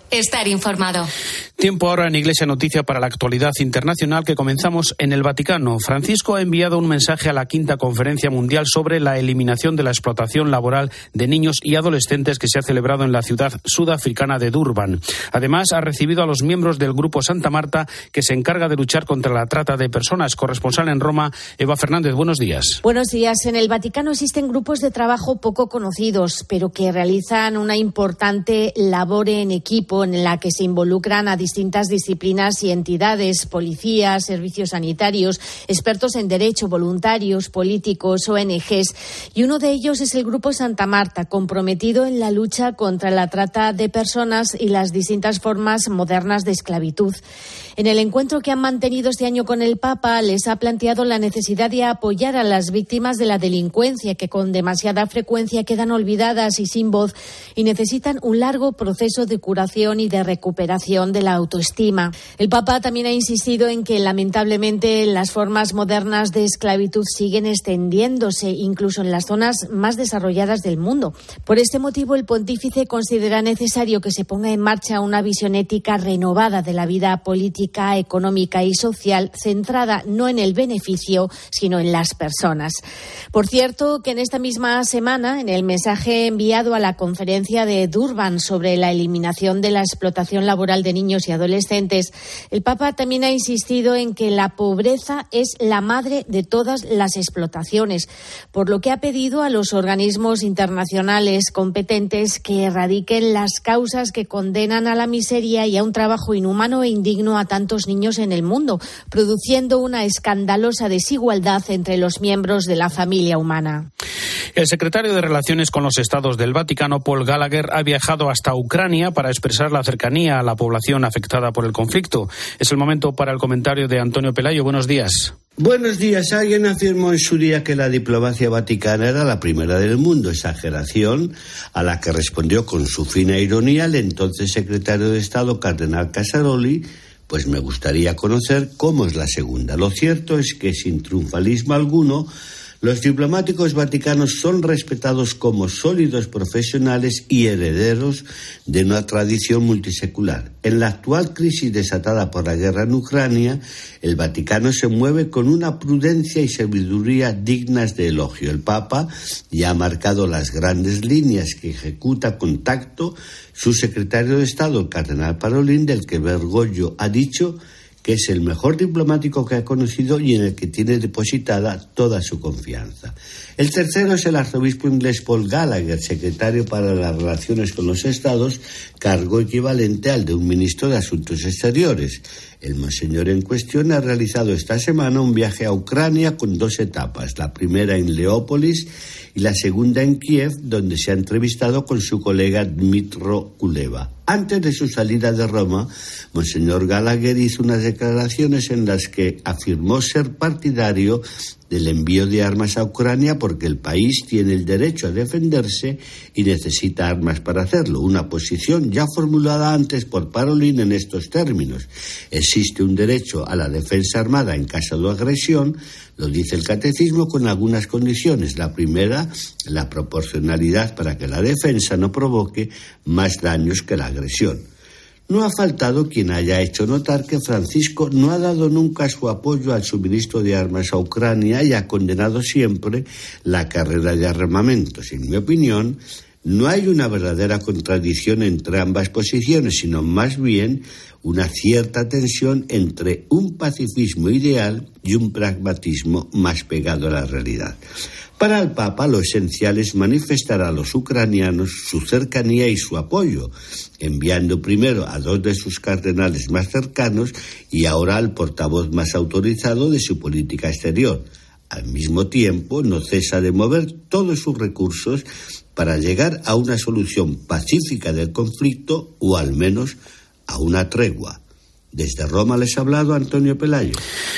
Estar 0.11 0.47
informado. 0.49 1.07
Tiempo 1.55 1.87
ahora 1.87 2.07
en 2.07 2.15
Iglesia 2.15 2.45
Noticia 2.45 2.83
para 2.83 2.99
la 2.99 3.05
actualidad 3.05 3.51
internacional 3.59 4.25
que 4.25 4.35
comenzamos 4.35 4.93
en 4.97 5.13
el 5.13 5.23
Vaticano. 5.23 5.77
Francisco 5.79 6.35
ha 6.35 6.41
enviado 6.41 6.77
un 6.77 6.87
mensaje 6.87 7.29
a 7.29 7.33
la 7.33 7.45
quinta 7.45 7.77
conferencia 7.77 8.29
mundial 8.29 8.65
sobre 8.65 8.99
la 8.99 9.19
eliminación 9.19 9.75
de 9.75 9.83
la 9.83 9.91
explotación 9.91 10.51
laboral 10.51 10.91
de 11.13 11.27
niños 11.27 11.57
y 11.61 11.75
adolescentes 11.75 12.39
que 12.39 12.47
se 12.47 12.59
ha 12.59 12.61
celebrado 12.63 13.03
en 13.03 13.11
la 13.11 13.21
ciudad 13.21 13.53
sudafricana 13.63 14.39
de 14.39 14.51
Durban. 14.51 14.99
Además, 15.31 15.67
ha 15.71 15.81
recibido 15.81 16.23
a 16.23 16.25
los 16.25 16.41
miembros 16.41 16.79
del 16.79 16.93
Grupo 16.93 17.21
Santa 17.21 17.49
Marta 17.49 17.87
que 18.11 18.23
se 18.23 18.33
encarga 18.33 18.67
de 18.67 18.75
luchar 18.75 19.05
contra 19.05 19.31
la 19.31 19.45
trata 19.45 19.77
de 19.77 19.89
personas. 19.89 20.35
Corresponsal 20.35 20.89
en 20.89 20.99
Roma, 20.99 21.31
Eva 21.57 21.77
Fernández, 21.77 22.15
buenos 22.15 22.37
días. 22.37 22.81
Buenos 22.83 23.09
días. 23.09 23.45
En 23.45 23.55
el 23.55 23.69
Vaticano 23.69 24.11
existen 24.11 24.47
grupos 24.47 24.79
de 24.79 24.91
trabajo 24.91 25.39
poco 25.39 25.69
conocidos, 25.69 26.43
pero 26.49 26.71
que 26.71 26.91
realizan 26.91 27.55
una 27.55 27.77
importante 27.77 28.73
labor 28.75 29.29
en 29.29 29.51
equipo 29.51 30.00
en 30.03 30.23
la 30.23 30.39
que 30.39 30.51
se 30.51 30.63
involucran 30.63 31.27
a 31.27 31.37
distintas 31.37 31.87
disciplinas 31.87 32.63
y 32.63 32.71
entidades, 32.71 33.45
policías, 33.45 34.25
servicios 34.25 34.69
sanitarios, 34.69 35.39
expertos 35.67 36.15
en 36.15 36.27
derecho, 36.27 36.67
voluntarios, 36.67 37.49
políticos, 37.49 38.27
ONGs. 38.27 38.95
Y 39.33 39.43
uno 39.43 39.59
de 39.59 39.71
ellos 39.71 40.01
es 40.01 40.15
el 40.15 40.23
Grupo 40.23 40.53
Santa 40.53 40.87
Marta, 40.87 41.25
comprometido 41.25 42.05
en 42.05 42.19
la 42.19 42.31
lucha 42.31 42.73
contra 42.73 43.11
la 43.11 43.27
trata 43.27 43.73
de 43.73 43.89
personas 43.89 44.55
y 44.59 44.69
las 44.69 44.91
distintas 44.91 45.39
formas 45.39 45.89
modernas 45.89 46.45
de 46.45 46.51
esclavitud. 46.51 47.15
En 47.75 47.87
el 47.87 47.99
encuentro 47.99 48.41
que 48.41 48.51
han 48.51 48.59
mantenido 48.59 49.09
este 49.09 49.25
año 49.25 49.45
con 49.45 49.61
el 49.61 49.77
Papa, 49.77 50.21
les 50.21 50.47
ha 50.47 50.57
planteado 50.57 51.05
la 51.05 51.19
necesidad 51.19 51.69
de 51.69 51.83
apoyar 51.83 52.35
a 52.35 52.43
las 52.43 52.71
víctimas 52.71 53.17
de 53.17 53.25
la 53.25 53.37
delincuencia, 53.37 54.15
que 54.15 54.29
con 54.29 54.51
demasiada 54.51 55.07
frecuencia 55.07 55.63
quedan 55.63 55.91
olvidadas 55.91 56.59
y 56.59 56.65
sin 56.65 56.91
voz 56.91 57.13
y 57.55 57.63
necesitan 57.63 58.19
un 58.21 58.39
largo 58.39 58.73
proceso 58.73 59.25
de 59.25 59.39
curación 59.39 59.90
y 59.99 60.09
de 60.09 60.23
recuperación 60.23 61.11
de 61.11 61.21
la 61.21 61.33
autoestima. 61.33 62.11
El 62.37 62.49
Papa 62.49 62.81
también 62.81 63.05
ha 63.05 63.11
insistido 63.11 63.67
en 63.67 63.83
que 63.83 63.99
lamentablemente 63.99 65.05
las 65.05 65.31
formas 65.31 65.73
modernas 65.73 66.31
de 66.31 66.45
esclavitud 66.45 67.03
siguen 67.05 67.45
extendiéndose 67.45 68.49
incluso 68.51 69.01
en 69.01 69.11
las 69.11 69.25
zonas 69.25 69.67
más 69.71 69.97
desarrolladas 69.97 70.61
del 70.61 70.77
mundo. 70.77 71.13
Por 71.45 71.59
este 71.59 71.79
motivo, 71.79 72.15
el 72.15 72.25
pontífice 72.25 72.87
considera 72.87 73.41
necesario 73.41 74.01
que 74.01 74.11
se 74.11 74.25
ponga 74.25 74.51
en 74.51 74.59
marcha 74.59 74.99
una 75.01 75.21
visión 75.21 75.55
ética 75.55 75.97
renovada 75.97 76.61
de 76.61 76.73
la 76.73 76.85
vida 76.85 77.17
política, 77.23 77.97
económica 77.97 78.63
y 78.63 78.73
social 78.73 79.31
centrada 79.33 80.03
no 80.05 80.27
en 80.27 80.39
el 80.39 80.53
beneficio, 80.53 81.29
sino 81.51 81.79
en 81.79 81.91
las 81.91 82.13
personas. 82.13 82.73
Por 83.31 83.47
cierto, 83.47 84.01
que 84.01 84.11
en 84.11 84.19
esta 84.19 84.39
misma 84.39 84.83
semana, 84.83 85.41
en 85.41 85.49
el 85.49 85.63
mensaje 85.63 86.27
enviado 86.27 86.75
a 86.75 86.79
la 86.79 86.95
conferencia 86.95 87.65
de 87.65 87.87
Durban 87.87 88.39
sobre 88.39 88.77
la 88.77 88.91
eliminación 88.91 89.61
de 89.61 89.71
la 89.71 89.80
explotación 89.81 90.45
laboral 90.45 90.83
de 90.83 90.93
niños 90.93 91.27
y 91.27 91.31
adolescentes, 91.31 92.13
el 92.49 92.61
Papa 92.61 92.93
también 92.93 93.23
ha 93.23 93.31
insistido 93.31 93.95
en 93.95 94.13
que 94.13 94.31
la 94.31 94.55
pobreza 94.55 95.27
es 95.31 95.55
la 95.59 95.81
madre 95.81 96.25
de 96.27 96.43
todas 96.43 96.83
las 96.83 97.17
explotaciones, 97.17 98.07
por 98.51 98.69
lo 98.69 98.81
que 98.81 98.91
ha 98.91 99.01
pedido 99.01 99.43
a 99.43 99.49
los 99.49 99.73
organismos 99.73 100.43
internacionales 100.43 101.51
competentes 101.51 102.39
que 102.39 102.63
erradiquen 102.63 103.33
las 103.33 103.59
causas 103.61 104.11
que 104.11 104.25
condenan 104.25 104.87
a 104.87 104.95
la 104.95 105.07
miseria 105.07 105.67
y 105.67 105.77
a 105.77 105.83
un 105.83 105.91
trabajo 105.91 106.33
inhumano 106.33 106.83
e 106.83 106.89
indigno 106.89 107.37
a 107.37 107.45
tantos 107.45 107.87
niños 107.87 108.17
en 108.17 108.31
el 108.31 108.43
mundo, 108.43 108.79
produciendo 109.09 109.79
una 109.79 110.05
escandalosa 110.05 110.89
desigualdad 110.89 111.63
entre 111.69 111.97
los 111.97 112.21
miembros 112.21 112.65
de 112.65 112.75
la 112.75 112.89
familia 112.89 113.37
humana. 113.37 113.91
El 114.53 114.67
secretario 114.67 115.13
de 115.13 115.21
Relaciones 115.21 115.71
con 115.71 115.83
los 115.83 115.97
Estados 115.97 116.37
del 116.37 116.53
Vaticano, 116.53 116.99
Paul 116.99 117.25
Gallagher, 117.25 117.69
ha 117.71 117.83
viajado 117.83 118.29
hasta 118.29 118.53
Ucrania 118.53 119.11
para 119.11 119.29
expresar 119.29 119.70
la 119.71 119.83
cercanía 119.83 120.39
a 120.39 120.43
la 120.43 120.55
población 120.55 121.05
afectada 121.05 121.51
por 121.51 121.65
el 121.65 121.71
conflicto. 121.71 122.29
Es 122.59 122.71
el 122.71 122.77
momento 122.77 123.13
para 123.13 123.31
el 123.31 123.39
comentario 123.39 123.87
de 123.87 123.99
Antonio 123.99 124.33
Pelayo. 124.33 124.63
Buenos 124.63 124.87
días. 124.87 125.33
Buenos 125.57 125.99
días. 125.99 126.31
Alguien 126.31 126.65
afirmó 126.65 127.11
en 127.11 127.19
su 127.19 127.37
día 127.37 127.63
que 127.63 127.75
la 127.75 127.89
diplomacia 127.89 128.49
vaticana 128.49 129.09
era 129.09 129.23
la 129.23 129.39
primera 129.39 129.79
del 129.79 129.97
mundo, 129.97 130.31
exageración 130.31 131.33
a 131.73 131.83
la 131.83 131.99
que 131.99 132.11
respondió 132.11 132.65
con 132.65 132.87
su 132.87 133.05
fina 133.05 133.37
ironía 133.37 133.85
el 133.85 133.95
entonces 133.95 134.51
secretario 134.51 135.09
de 135.09 135.19
Estado, 135.19 135.59
Cardenal 135.59 136.11
Casaroli, 136.11 136.85
pues 137.27 137.47
me 137.47 137.59
gustaría 137.59 138.15
conocer 138.15 138.71
cómo 138.77 139.05
es 139.05 139.15
la 139.15 139.27
segunda. 139.27 139.77
Lo 139.77 139.89
cierto 139.89 140.39
es 140.39 140.53
que 140.53 140.73
sin 140.73 141.03
triunfalismo 141.03 141.73
alguno, 141.73 142.27
los 142.81 143.01
diplomáticos 143.01 143.75
vaticanos 143.75 144.39
son 144.41 144.63
respetados 144.63 145.35
como 145.35 145.69
sólidos 145.69 146.25
profesionales 146.25 147.25
y 147.29 147.45
herederos 147.45 148.25
de 148.65 148.83
una 148.83 149.05
tradición 149.05 149.63
multisecular. 149.63 150.51
En 150.63 150.79
la 150.79 150.87
actual 150.87 151.35
crisis 151.35 151.71
desatada 151.71 152.31
por 152.31 152.47
la 152.47 152.55
guerra 152.55 152.83
en 152.83 152.95
Ucrania, 152.95 153.59
el 154.01 154.15
Vaticano 154.15 154.73
se 154.73 154.87
mueve 154.87 155.29
con 155.29 155.47
una 155.47 155.77
prudencia 155.77 156.41
y 156.41 156.49
sabiduría 156.49 157.33
dignas 157.33 157.95
de 157.95 158.07
elogio. 158.07 158.49
El 158.49 158.61
Papa 158.61 159.07
ya 159.51 159.69
ha 159.69 159.75
marcado 159.75 160.25
las 160.25 160.51
grandes 160.51 161.05
líneas 161.05 161.53
que 161.53 161.69
ejecuta 161.69 162.39
con 162.39 162.63
tacto 162.63 163.13
su 163.53 163.73
secretario 163.73 164.39
de 164.39 164.43
Estado, 164.43 164.79
el 164.79 164.89
cardenal 164.89 165.37
Parolín, 165.37 165.85
del 165.85 166.07
que 166.07 166.17
Bergoglio 166.17 166.95
ha 166.97 167.09
dicho 167.09 167.59
que 168.01 168.13
es 168.13 168.29
el 168.29 168.41
mejor 168.41 168.77
diplomático 168.77 169.45
que 169.45 169.55
ha 169.55 169.65
conocido 169.65 170.19
y 170.19 170.35
en 170.35 170.43
el 170.43 170.55
que 170.55 170.67
tiene 170.67 170.97
depositada 170.97 171.79
toda 171.93 172.21
su 172.21 172.39
confianza. 172.39 173.13
El 173.57 173.69
tercero 173.69 174.13
es 174.13 174.25
el 174.25 174.35
arzobispo 174.35 174.87
inglés 174.87 175.21
Paul 175.21 175.47
Gallagher, 175.47 176.01
secretario 176.01 176.65
para 176.65 176.95
las 176.95 177.15
relaciones 177.15 177.73
con 177.73 177.85
los 177.85 178.05
estados, 178.05 178.59
cargo 178.97 179.39
equivalente 179.39 180.09
al 180.09 180.25
de 180.25 180.33
un 180.33 180.47
ministro 180.47 180.89
de 180.89 180.97
Asuntos 180.97 181.43
Exteriores. 181.45 182.21
El 182.61 182.75
monseñor 182.75 183.27
en 183.27 183.41
cuestión 183.41 183.91
ha 183.91 183.99
realizado 183.99 184.53
esta 184.53 184.77
semana 184.77 185.19
un 185.19 185.33
viaje 185.33 185.65
a 185.65 185.73
Ucrania 185.73 186.37
con 186.37 186.59
dos 186.59 186.79
etapas, 186.79 187.39
la 187.39 187.53
primera 187.53 187.97
en 187.97 188.15
Leópolis 188.15 188.87
y 189.33 189.39
la 189.39 189.55
segunda 189.55 190.03
en 190.03 190.19
Kiev, 190.19 190.51
donde 190.61 190.95
se 190.95 191.09
ha 191.09 191.15
entrevistado 191.15 191.85
con 191.85 191.99
su 192.01 192.21
colega 192.21 192.63
Dmitro 192.63 193.55
Kuleva. 193.57 194.11
Antes 194.27 194.61
de 194.61 194.71
su 194.73 194.87
salida 194.87 195.31
de 195.31 195.47
Roma, 195.47 195.87
Monseñor 196.33 196.85
Gallagher 196.85 197.35
hizo 197.39 197.63
unas 197.63 197.81
declaraciones 197.81 198.69
en 198.69 198.85
las 198.85 199.07
que 199.07 199.41
afirmó 199.43 199.99
ser 199.99 200.35
partidario 200.35 201.23
del 201.71 201.87
envío 201.87 202.27
de 202.27 202.43
armas 202.43 202.77
a 202.77 202.83
Ucrania 202.83 203.39
porque 203.39 203.65
el 203.65 203.77
país 203.77 204.25
tiene 204.27 204.53
el 204.53 204.65
derecho 204.65 205.07
a 205.07 205.11
defenderse 205.11 205.97
y 206.35 206.43
necesita 206.43 207.07
armas 207.07 207.39
para 207.39 207.61
hacerlo. 207.61 208.01
Una 208.01 208.27
posición 208.27 208.91
ya 208.91 209.05
formulada 209.15 209.73
antes 209.73 210.03
por 210.03 210.31
Parolin 210.31 210.81
en 210.81 210.91
estos 210.91 211.29
términos. 211.29 211.87
Existe 212.29 212.83
un 212.83 212.93
derecho 212.93 213.47
a 213.47 213.55
la 213.55 213.69
defensa 213.69 214.19
armada 214.19 214.53
en 214.53 214.65
caso 214.65 215.01
de 215.01 215.09
agresión, 215.11 215.77
lo 216.17 216.27
dice 216.27 216.57
el 216.57 216.65
catecismo 216.65 217.27
con 217.27 217.47
algunas 217.47 217.87
condiciones. 217.87 218.57
La 218.57 218.73
primera, 218.73 219.29
la 219.65 219.89
proporcionalidad 219.89 220.93
para 220.93 221.17
que 221.17 221.29
la 221.29 221.41
defensa 221.41 221.95
no 221.95 222.11
provoque 222.11 222.69
más 223.05 223.37
daños 223.41 223.81
que 223.81 223.95
la 223.95 224.07
agresión. 224.07 224.59
No 225.31 225.45
ha 225.45 225.49
faltado 225.49 226.09
quien 226.09 226.29
haya 226.29 226.59
hecho 226.59 226.85
notar 226.85 227.25
que 227.25 227.39
Francisco 227.39 228.09
no 228.11 228.31
ha 228.31 228.37
dado 228.37 228.69
nunca 228.69 229.07
su 229.07 229.29
apoyo 229.29 229.73
al 229.73 229.81
suministro 229.81 230.43
de 230.43 230.57
armas 230.57 230.91
a 230.91 230.97
Ucrania 230.97 231.63
y 231.63 231.71
ha 231.71 231.87
condenado 231.87 232.41
siempre 232.41 233.05
la 233.45 233.69
carrera 233.69 234.13
de 234.17 234.27
armamentos. 234.27 235.13
En 235.13 235.29
mi 235.29 235.37
opinión, 235.37 235.99
no 236.43 236.67
hay 236.67 236.89
una 236.89 237.07
verdadera 237.07 237.59
contradicción 237.59 238.43
entre 238.43 238.81
ambas 238.81 239.07
posiciones, 239.07 239.77
sino 239.77 240.03
más 240.03 240.37
bien 240.37 240.83
una 241.23 241.47
cierta 241.47 242.09
tensión 242.09 242.65
entre 242.67 243.25
un 243.29 243.55
pacifismo 243.55 244.29
ideal 244.29 244.89
y 245.01 245.15
un 245.15 245.31
pragmatismo 245.31 246.29
más 246.33 246.65
pegado 246.65 247.07
a 247.07 247.11
la 247.11 247.25
realidad. 247.25 247.77
Para 248.41 248.59
el 248.59 248.71
Papa 248.71 249.05
lo 249.05 249.19
esencial 249.19 249.77
es 249.77 249.93
manifestar 249.93 250.63
a 250.63 250.71
los 250.71 250.95
ucranianos 250.95 251.83
su 251.85 252.01
cercanía 252.01 252.67
y 252.67 252.75
su 252.75 252.97
apoyo, 252.97 253.51
enviando 253.99 254.63
primero 254.63 255.07
a 255.07 255.19
dos 255.19 255.43
de 255.43 255.53
sus 255.53 255.79
cardenales 255.79 256.49
más 256.49 256.71
cercanos 256.71 257.33
y 257.69 257.85
ahora 257.85 258.17
al 258.17 258.33
portavoz 258.33 258.91
más 258.91 259.13
autorizado 259.13 259.91
de 259.91 259.99
su 259.99 260.17
política 260.17 260.69
exterior. 260.69 261.23
Al 261.69 261.85
mismo 261.85 262.29
tiempo, 262.29 262.81
no 262.81 262.99
cesa 263.01 263.41
de 263.41 263.51
mover 263.51 263.91
todos 264.09 264.39
sus 264.39 264.57
recursos 264.57 265.23
para 265.75 265.99
llegar 265.99 266.41
a 266.45 266.55
una 266.55 266.79
solución 266.79 267.35
pacífica 267.45 268.11
del 268.11 268.31
conflicto 268.31 269.17
o 269.19 269.37
al 269.37 269.53
menos 269.53 269.97
a 270.47 270.57
una 270.57 270.89
tregua. 270.89 271.40
Desde 271.91 272.25
Roma 272.25 272.57
les 272.57 272.77
ha 272.77 272.81
hablado 272.81 273.13
Antonio 273.13 273.57
Pelayo. 273.57 273.93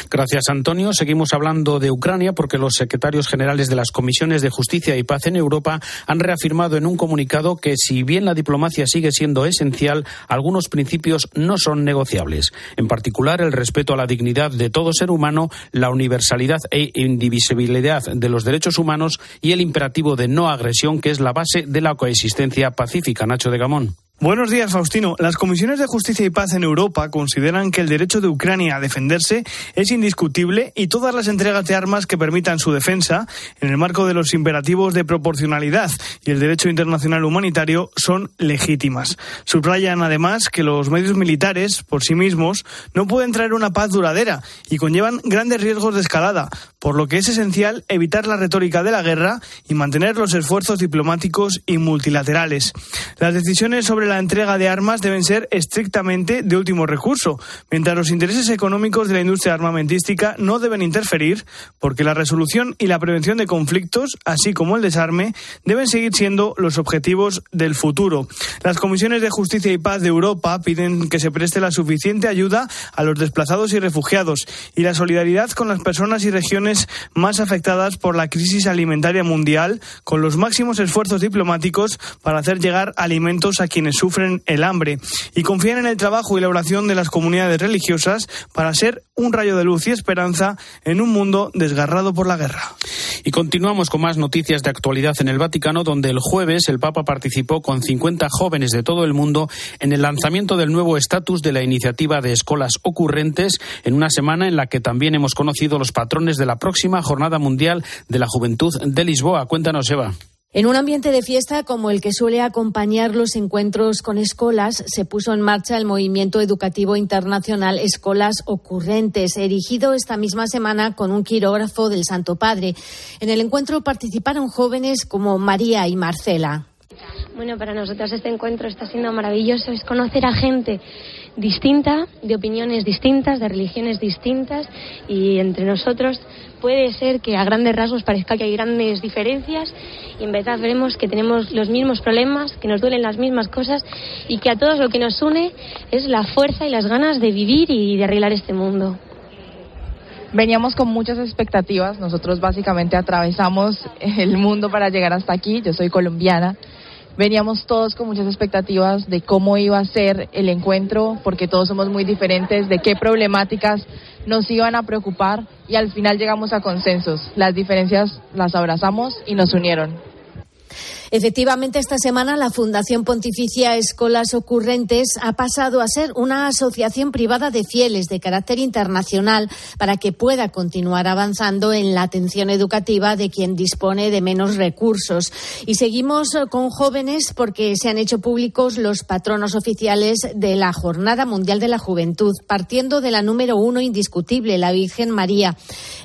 Gracias, 0.10 0.46
Antonio. 0.50 0.92
Seguimos 0.94 1.34
hablando 1.34 1.80
de 1.80 1.92
Ucrania 1.92 2.34
porque 2.34 2.58
los 2.58 2.74
secretarios 2.74 3.28
generales 3.28 3.70
de 3.70 3.76
las 3.76 3.92
comisiones 3.92 4.42
de 4.42 4.50
justicia 4.50 4.98
y 4.98 5.04
paz 5.04 5.28
en 5.28 5.36
Europa 5.36 5.80
han 6.08 6.20
reafirmado 6.20 6.78
en 6.78 6.86
un 6.86 6.98
comunicado 6.98 7.56
que, 7.58 7.76
si 7.78 8.04
bien 8.04 8.26
la 8.26 8.34
diplomacia 8.34 8.88
sigue 8.88 9.12
siendo 9.12 9.46
esencial, 9.46 10.06
algunos 10.28 10.68
principios 10.68 11.30
no 11.36 11.58
son 11.58 11.84
negociables. 11.84 12.52
En 12.76 12.88
particular, 12.88 13.42
el 13.42 13.52
respeto 13.52 13.94
a 13.94 13.98
la 13.98 14.08
dignidad 14.08 14.52
de 14.52 14.70
todo 14.70 14.92
ser 14.94 15.12
humano, 15.12 15.50
la 15.72 15.90
universalidad 15.90 16.60
e 16.72 16.92
indivisibilidad 16.96 18.04
de 18.04 18.30
los 18.30 18.44
derechos 18.44 18.78
humanos 18.78 19.20
y 19.42 19.52
el 19.52 19.62
imperativo 19.62 20.16
de 20.16 20.28
no 20.28 20.50
agresión, 20.50 21.00
que 21.00 21.12
es 21.12 21.20
la 21.20 21.34
base 21.34 21.66
de 21.68 21.82
la 21.82 21.96
coexistencia 21.96 22.72
pacífica. 22.72 23.26
Nacho 23.26 23.52
de 23.52 23.58
Gamón. 23.58 23.96
Buenos 24.24 24.50
días, 24.50 24.72
Faustino. 24.72 25.18
Las 25.20 25.36
comisiones 25.36 25.80
de 25.80 25.86
justicia 25.86 26.26
y 26.26 26.30
paz 26.30 26.54
en 26.54 26.64
Europa 26.64 27.10
consideran 27.10 27.72
que 27.72 27.82
el 27.82 27.90
derecho 27.90 28.22
de 28.22 28.30
Ucrania 28.30 28.78
a 28.78 28.80
defenderse 28.80 29.44
es 29.76 29.92
indiscutible 29.92 30.72
y 30.78 30.88
todas 30.88 31.14
las 31.14 31.28
entregas 31.28 31.66
de 31.66 31.76
armas 31.76 32.08
que 32.08 32.18
permitan 32.18 32.58
su 32.58 32.72
defensa, 32.72 33.28
en 33.60 33.68
el 33.68 33.78
marco 33.78 34.08
de 34.08 34.14
los 34.14 34.34
imperativos 34.34 34.94
de 34.94 35.04
proporcionalidad 35.04 35.92
y 36.24 36.32
el 36.32 36.40
derecho 36.40 36.70
internacional 36.70 37.26
humanitario, 37.26 37.92
son 37.98 38.32
legítimas. 38.38 39.18
Subrayan 39.44 40.02
además 40.02 40.48
que 40.48 40.64
los 40.64 40.90
medios 40.90 41.18
militares, 41.18 41.84
por 41.84 42.02
sí 42.02 42.16
mismos, 42.16 42.64
no 42.94 43.08
pueden 43.08 43.34
traer 43.34 43.54
una 43.54 43.74
paz 43.74 43.90
duradera 43.90 44.42
y 44.70 44.78
conllevan 44.78 45.20
grandes 45.26 45.60
riesgos 45.60 45.96
de 45.96 46.00
escalada, 46.00 46.48
por 46.80 46.96
lo 46.96 47.08
que 47.08 47.18
es 47.18 47.28
esencial 47.28 47.84
evitar 47.90 48.26
la 48.26 48.38
retórica 48.38 48.84
de 48.84 48.92
la 48.92 49.02
guerra 49.02 49.42
y 49.68 49.74
mantener 49.74 50.16
los 50.16 50.34
esfuerzos 50.34 50.80
diplomáticos 50.80 51.60
y 51.66 51.78
multilaterales. 51.78 52.72
Las 53.20 53.34
decisiones 53.34 53.86
sobre 53.86 54.13
la 54.14 54.20
entrega 54.20 54.60
de 54.60 54.70
armas 54.70 55.02
deben 55.02 55.24
ser 55.24 55.48
estrictamente 55.50 56.44
de 56.44 56.56
último 56.56 56.86
recurso, 56.86 57.40
mientras 57.72 57.96
los 57.98 58.12
intereses 58.12 58.48
económicos 58.50 59.08
de 59.08 59.16
la 59.16 59.22
industria 59.22 59.56
armamentística 59.56 60.36
no 60.38 60.60
deben 60.60 60.84
interferir, 60.84 61.46
porque 61.80 62.04
la 62.04 62.14
resolución 62.14 62.76
y 62.78 62.86
la 62.86 63.00
prevención 63.00 63.40
de 63.40 63.48
conflictos, 63.48 64.12
así 64.24 64.54
como 64.54 64.76
el 64.76 64.84
desarme, 64.84 65.34
deben 65.66 65.88
seguir 65.88 66.14
siendo 66.14 66.54
los 66.60 66.78
objetivos 66.78 67.42
del 67.52 67.74
futuro. 67.74 68.28
Las 68.62 68.78
comisiones 68.78 69.24
de 69.24 69.32
justicia 69.32 69.72
y 69.72 69.80
paz 69.80 70.04
de 70.04 70.10
Europa 70.10 70.62
piden 70.62 71.10
que 71.10 71.20
se 71.20 71.32
preste 71.32 71.60
la 71.60 71.72
suficiente 71.72 72.28
ayuda 72.28 72.68
a 72.94 73.04
los 73.04 73.18
desplazados 73.18 73.74
y 73.74 73.80
refugiados 73.80 74.46
y 74.76 74.84
la 74.84 74.94
solidaridad 74.94 75.50
con 75.50 75.68
las 75.68 75.82
personas 75.82 76.24
y 76.24 76.30
regiones 76.30 76.88
más 77.16 77.40
afectadas 77.40 77.98
por 77.98 78.16
la 78.16 78.28
crisis 78.28 78.68
alimentaria 78.68 79.24
mundial, 79.24 79.82
con 80.04 80.22
los 80.22 80.38
máximos 80.38 80.78
esfuerzos 80.78 81.20
diplomáticos 81.20 82.00
para 82.22 82.38
hacer 82.38 82.60
llegar 82.60 82.94
alimentos 82.96 83.60
a 83.60 83.68
quienes 83.68 83.93
sufren 83.94 84.44
el 84.46 84.64
hambre 84.64 85.00
y 85.36 85.44
confían 85.44 85.80
en 85.80 85.88
el 85.88 85.98
trabajo 85.98 86.38
y 86.38 86.42
la 86.42 86.50
oración 86.50 86.88
de 86.88 86.96
las 86.96 87.10
comunidades 87.10 87.62
religiosas 87.62 88.28
para 88.54 88.74
ser 88.74 89.04
un 89.16 89.34
rayo 89.34 89.56
de 89.56 89.64
luz 89.64 89.88
y 89.88 89.92
esperanza 89.92 90.58
en 90.84 91.02
un 91.02 91.10
mundo 91.10 91.52
desgarrado 91.54 92.14
por 92.14 92.28
la 92.28 92.38
guerra. 92.38 92.76
Y 93.24 93.32
continuamos 93.32 93.90
con 93.90 94.02
más 94.02 94.18
noticias 94.18 94.64
de 94.64 94.70
actualidad 94.70 95.16
en 95.20 95.30
el 95.30 95.38
Vaticano, 95.38 95.84
donde 95.84 96.10
el 96.10 96.20
jueves 96.20 96.68
el 96.68 96.80
Papa 96.80 97.04
participó 97.04 97.62
con 97.62 97.82
50 97.82 98.28
jóvenes 98.30 98.72
de 98.72 98.84
todo 98.84 99.06
el 99.06 99.14
mundo 99.14 99.50
en 99.80 99.94
el 99.94 100.02
lanzamiento 100.02 100.58
del 100.58 100.72
nuevo 100.72 100.98
estatus 100.98 101.42
de 101.42 101.54
la 101.54 101.64
iniciativa 101.64 102.22
de 102.22 102.34
escuelas 102.34 102.80
ocurrentes 102.82 103.60
en 103.84 103.94
una 103.94 104.10
semana 104.10 104.48
en 104.48 104.56
la 104.56 104.68
que 104.68 104.82
también 104.82 105.16
hemos 105.16 105.36
conocido 105.36 105.80
los 105.80 105.92
patrones 105.92 106.38
de 106.38 106.46
la 106.46 106.58
próxima 106.58 107.02
Jornada 107.02 107.40
Mundial 107.40 107.84
de 108.10 108.20
la 108.20 108.28
Juventud 108.28 108.72
de 108.84 109.06
Lisboa. 109.06 109.46
Cuéntanos, 109.46 109.90
Eva. 109.90 110.14
En 110.56 110.68
un 110.68 110.76
ambiente 110.76 111.12
de 111.12 111.24
fiesta 111.24 111.64
como 111.64 111.90
el 111.90 112.00
que 112.00 112.14
suele 112.14 112.40
acompañar 112.40 113.16
los 113.16 113.36
encuentros 113.36 114.04
con 114.04 114.20
escolas, 114.20 114.84
se 114.86 115.04
puso 115.04 115.34
en 115.34 115.42
marcha 115.42 115.80
el 115.80 115.86
movimiento 115.86 116.42
educativo 116.42 116.96
internacional 116.96 117.80
Escolas 117.80 118.44
Ocurrentes, 118.46 119.36
erigido 119.36 119.94
esta 119.94 120.16
misma 120.16 120.46
semana 120.46 120.96
con 120.96 121.10
un 121.10 121.24
quirógrafo 121.24 121.90
del 121.90 122.04
Santo 122.04 122.36
Padre. 122.36 122.76
En 123.20 123.32
el 123.32 123.42
encuentro 123.42 123.82
participaron 123.82 124.48
jóvenes 124.48 125.06
como 125.06 125.40
María 125.40 125.88
y 125.88 125.96
Marcela. 125.96 126.68
Bueno, 127.36 127.58
para 127.58 127.74
nosotras 127.74 128.12
este 128.12 128.30
encuentro 128.30 128.68
está 128.68 128.86
siendo 128.86 129.12
maravilloso, 129.12 129.72
es 129.72 129.84
conocer 129.84 130.24
a 130.24 130.34
gente 130.34 130.80
distinta, 131.36 132.08
de 132.22 132.36
opiniones 132.36 132.86
distintas, 132.86 133.40
de 133.40 133.50
religiones 133.50 134.00
distintas 134.00 134.68
y 135.08 135.40
entre 135.40 135.66
nosotros 135.66 136.20
puede 136.64 136.94
ser 136.94 137.20
que 137.20 137.36
a 137.36 137.44
grandes 137.44 137.76
rasgos 137.76 138.04
parezca 138.04 138.38
que 138.38 138.46
hay 138.46 138.54
grandes 138.54 139.02
diferencias 139.02 139.74
y 140.18 140.24
en 140.24 140.32
verdad 140.32 140.58
veremos 140.58 140.96
que 140.96 141.10
tenemos 141.10 141.52
los 141.52 141.68
mismos 141.68 142.00
problemas, 142.00 142.54
que 142.54 142.70
nos 142.70 142.80
duelen 142.80 143.02
las 143.02 143.18
mismas 143.18 143.50
cosas 143.50 143.84
y 144.30 144.38
que 144.38 144.50
a 144.50 144.56
todos 144.56 144.80
lo 144.80 144.88
que 144.88 144.98
nos 144.98 145.22
une 145.22 145.52
es 145.92 146.06
la 146.06 146.24
fuerza 146.24 146.66
y 146.66 146.70
las 146.70 146.86
ganas 146.86 147.20
de 147.20 147.32
vivir 147.32 147.70
y 147.70 147.98
de 147.98 148.06
arreglar 148.06 148.32
este 148.32 148.54
mundo. 148.54 148.98
Veníamos 150.32 150.74
con 150.74 150.88
muchas 150.88 151.18
expectativas, 151.18 152.00
nosotros 152.00 152.40
básicamente 152.40 152.96
atravesamos 152.96 153.78
el 154.00 154.38
mundo 154.38 154.70
para 154.70 154.88
llegar 154.88 155.12
hasta 155.12 155.34
aquí, 155.34 155.62
yo 155.62 155.74
soy 155.74 155.90
colombiana, 155.90 156.56
veníamos 157.18 157.66
todos 157.66 157.94
con 157.94 158.08
muchas 158.08 158.26
expectativas 158.26 159.10
de 159.10 159.20
cómo 159.20 159.58
iba 159.58 159.80
a 159.80 159.86
ser 159.86 160.30
el 160.32 160.48
encuentro, 160.48 161.18
porque 161.26 161.50
todos 161.50 161.68
somos 161.68 161.90
muy 161.90 162.06
diferentes, 162.06 162.70
de 162.70 162.80
qué 162.80 162.96
problemáticas 162.96 163.86
nos 164.26 164.50
iban 164.50 164.76
a 164.76 164.84
preocupar 164.84 165.44
y 165.68 165.76
al 165.76 165.92
final 165.92 166.18
llegamos 166.18 166.54
a 166.54 166.62
consensos. 166.62 167.32
Las 167.36 167.54
diferencias 167.54 168.20
las 168.34 168.56
abrazamos 168.56 169.16
y 169.26 169.36
nos 169.36 169.54
unieron. 169.54 169.96
Efectivamente, 171.16 171.78
esta 171.78 172.00
semana 172.00 172.36
la 172.38 172.50
Fundación 172.50 173.04
Pontificia 173.04 173.78
Escolas 173.78 174.34
Ocurrentes 174.34 175.10
ha 175.22 175.34
pasado 175.34 175.80
a 175.80 175.88
ser 175.88 176.12
una 176.16 176.48
asociación 176.48 177.12
privada 177.12 177.52
de 177.52 177.64
fieles 177.64 178.08
de 178.08 178.20
carácter 178.20 178.58
internacional 178.58 179.48
para 179.78 179.98
que 179.98 180.12
pueda 180.12 180.50
continuar 180.50 181.06
avanzando 181.06 181.72
en 181.72 181.94
la 181.94 182.02
atención 182.02 182.50
educativa 182.50 183.16
de 183.16 183.30
quien 183.30 183.56
dispone 183.56 184.10
de 184.10 184.22
menos 184.22 184.56
recursos. 184.56 185.32
Y 185.68 185.76
seguimos 185.76 186.30
con 186.50 186.72
jóvenes 186.72 187.32
porque 187.36 187.76
se 187.80 187.90
han 187.90 188.00
hecho 188.00 188.18
públicos 188.18 188.80
los 188.80 189.04
patronos 189.04 189.54
oficiales 189.54 190.18
de 190.34 190.56
la 190.56 190.74
Jornada 190.74 191.28
Mundial 191.28 191.60
de 191.60 191.68
la 191.68 191.78
Juventud, 191.78 192.34
partiendo 192.48 193.02
de 193.02 193.12
la 193.12 193.22
número 193.22 193.56
uno 193.56 193.82
indiscutible, 193.82 194.58
la 194.58 194.72
Virgen 194.72 195.12
María. 195.12 195.56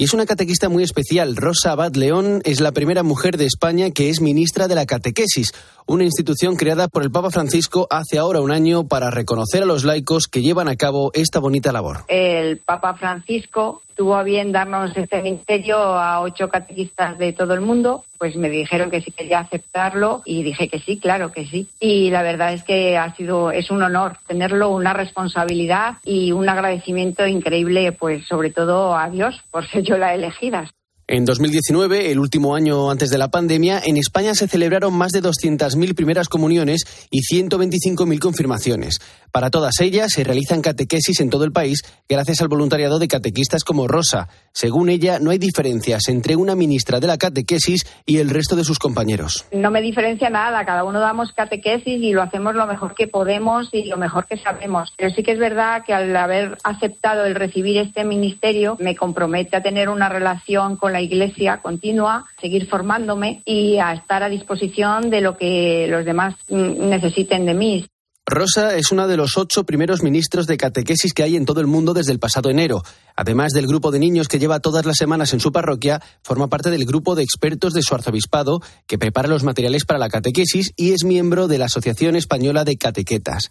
Y 0.00 0.04
es 0.04 0.14
una 0.14 0.26
catequista 0.26 0.68
muy 0.68 0.84
especial. 0.84 1.34
Rosa 1.34 1.72
Abad 1.72 1.96
León 1.96 2.40
es 2.44 2.60
la 2.60 2.70
primera 2.70 3.02
mujer 3.02 3.36
de 3.36 3.46
España 3.46 3.90
que 3.90 4.10
es 4.10 4.20
ministra 4.20 4.68
de 4.68 4.76
la 4.76 4.86
catequesis, 4.86 5.52
una 5.88 6.04
institución 6.04 6.54
creada 6.54 6.86
por 6.86 7.02
el 7.02 7.10
Papa 7.10 7.30
Francisco 7.30 7.86
hace 7.90 8.18
ahora 8.18 8.40
un 8.40 8.52
año 8.52 8.86
para 8.86 9.10
reconocer 9.10 9.62
a 9.62 9.66
los 9.66 9.84
laicos 9.84 10.28
que 10.28 10.42
llevan 10.42 10.68
a 10.68 10.76
cabo 10.76 11.10
esta 11.14 11.40
bonita 11.40 11.72
labor. 11.72 12.04
El 12.08 12.58
Papa 12.58 12.94
Francisco 12.94 13.82
tuvo 13.96 14.14
a 14.14 14.22
bien 14.22 14.52
darnos 14.52 14.96
este 14.96 15.22
ministerio 15.22 15.76
a 15.78 16.20
ocho 16.20 16.48
catequistas 16.48 17.18
de 17.18 17.32
todo 17.32 17.54
el 17.54 17.62
mundo, 17.62 18.04
pues 18.18 18.36
me 18.36 18.48
dijeron 18.50 18.90
que 18.90 19.00
sí 19.00 19.10
quería 19.10 19.40
aceptarlo 19.40 20.22
y 20.24 20.44
dije 20.44 20.68
que 20.68 20.78
sí, 20.78 20.98
claro 20.98 21.32
que 21.32 21.46
sí. 21.46 21.66
Y 21.80 22.10
la 22.10 22.22
verdad 22.22 22.52
es 22.52 22.62
que 22.62 22.96
ha 22.96 23.12
sido, 23.16 23.50
es 23.50 23.70
un 23.70 23.82
honor 23.82 24.18
tenerlo, 24.26 24.68
una 24.68 24.92
responsabilidad 24.92 25.96
y 26.04 26.32
un 26.32 26.48
agradecimiento 26.48 27.26
increíble, 27.26 27.90
pues 27.92 28.26
sobre 28.26 28.50
todo 28.50 28.94
a 28.94 29.08
Dios 29.08 29.42
por 29.50 29.66
ser 29.66 29.82
yo 29.82 29.96
la 29.96 30.14
elegida. 30.14 30.70
En 31.10 31.24
2019, 31.24 32.10
el 32.10 32.18
último 32.18 32.54
año 32.54 32.90
antes 32.90 33.08
de 33.08 33.16
la 33.16 33.28
pandemia, 33.28 33.80
en 33.82 33.96
España 33.96 34.34
se 34.34 34.46
celebraron 34.46 34.92
más 34.92 35.10
de 35.12 35.22
200.000 35.22 35.94
primeras 35.94 36.28
comuniones 36.28 36.82
y 37.10 37.22
125.000 37.22 38.18
confirmaciones. 38.18 38.98
Para 39.32 39.48
todas 39.48 39.80
ellas 39.80 40.10
se 40.14 40.22
realizan 40.22 40.60
catequesis 40.60 41.20
en 41.20 41.30
todo 41.30 41.44
el 41.44 41.52
país 41.52 41.82
gracias 42.10 42.42
al 42.42 42.48
voluntariado 42.48 42.98
de 42.98 43.08
catequistas 43.08 43.64
como 43.64 43.88
Rosa. 43.88 44.28
Según 44.52 44.90
ella, 44.90 45.18
no 45.18 45.30
hay 45.30 45.38
diferencias 45.38 46.08
entre 46.08 46.36
una 46.36 46.54
ministra 46.54 47.00
de 47.00 47.06
la 47.06 47.16
catequesis 47.16 47.86
y 48.04 48.18
el 48.18 48.28
resto 48.28 48.54
de 48.54 48.64
sus 48.64 48.78
compañeros. 48.78 49.46
No 49.50 49.70
me 49.70 49.80
diferencia 49.80 50.28
nada, 50.28 50.62
cada 50.66 50.84
uno 50.84 51.00
damos 51.00 51.32
catequesis 51.32 52.02
y 52.02 52.12
lo 52.12 52.20
hacemos 52.20 52.54
lo 52.54 52.66
mejor 52.66 52.94
que 52.94 53.08
podemos 53.08 53.70
y 53.72 53.84
lo 53.84 53.96
mejor 53.96 54.26
que 54.26 54.36
sabemos. 54.36 54.92
Pero 54.98 55.08
sí 55.14 55.22
que 55.22 55.32
es 55.32 55.38
verdad 55.38 55.84
que 55.86 55.94
al 55.94 56.14
haber 56.14 56.58
aceptado 56.64 57.24
el 57.24 57.34
recibir 57.34 57.78
este 57.78 58.04
ministerio 58.04 58.76
me 58.78 58.94
compromete 58.94 59.56
a 59.56 59.62
tener 59.62 59.88
una 59.88 60.10
relación 60.10 60.76
con 60.76 60.92
la 60.92 60.97
Iglesia 61.00 61.60
continua, 61.62 62.26
seguir 62.40 62.66
formándome 62.66 63.42
y 63.44 63.78
a 63.78 63.92
estar 63.92 64.22
a 64.22 64.28
disposición 64.28 65.10
de 65.10 65.20
lo 65.20 65.36
que 65.36 65.86
los 65.88 66.04
demás 66.04 66.34
mm, 66.48 66.88
necesiten 66.88 67.46
de 67.46 67.54
mí. 67.54 67.86
Rosa 68.30 68.76
es 68.76 68.92
una 68.92 69.06
de 69.06 69.16
los 69.16 69.38
ocho 69.38 69.64
primeros 69.64 70.02
ministros 70.02 70.46
de 70.46 70.58
catequesis 70.58 71.14
que 71.14 71.22
hay 71.22 71.34
en 71.34 71.46
todo 71.46 71.62
el 71.62 71.66
mundo 71.66 71.94
desde 71.94 72.12
el 72.12 72.18
pasado 72.18 72.50
enero. 72.50 72.82
Además 73.16 73.52
del 73.52 73.66
grupo 73.66 73.90
de 73.90 73.98
niños 73.98 74.28
que 74.28 74.38
lleva 74.38 74.60
todas 74.60 74.84
las 74.84 74.98
semanas 74.98 75.32
en 75.32 75.40
su 75.40 75.50
parroquia, 75.50 76.02
forma 76.22 76.48
parte 76.48 76.68
del 76.68 76.84
grupo 76.84 77.14
de 77.14 77.22
expertos 77.22 77.72
de 77.72 77.80
su 77.80 77.94
arzobispado 77.94 78.60
que 78.86 78.98
prepara 78.98 79.28
los 79.28 79.44
materiales 79.44 79.86
para 79.86 79.98
la 79.98 80.10
catequesis 80.10 80.72
y 80.76 80.92
es 80.92 81.04
miembro 81.04 81.48
de 81.48 81.56
la 81.56 81.64
Asociación 81.66 82.16
Española 82.16 82.64
de 82.64 82.76
Catequetas. 82.76 83.48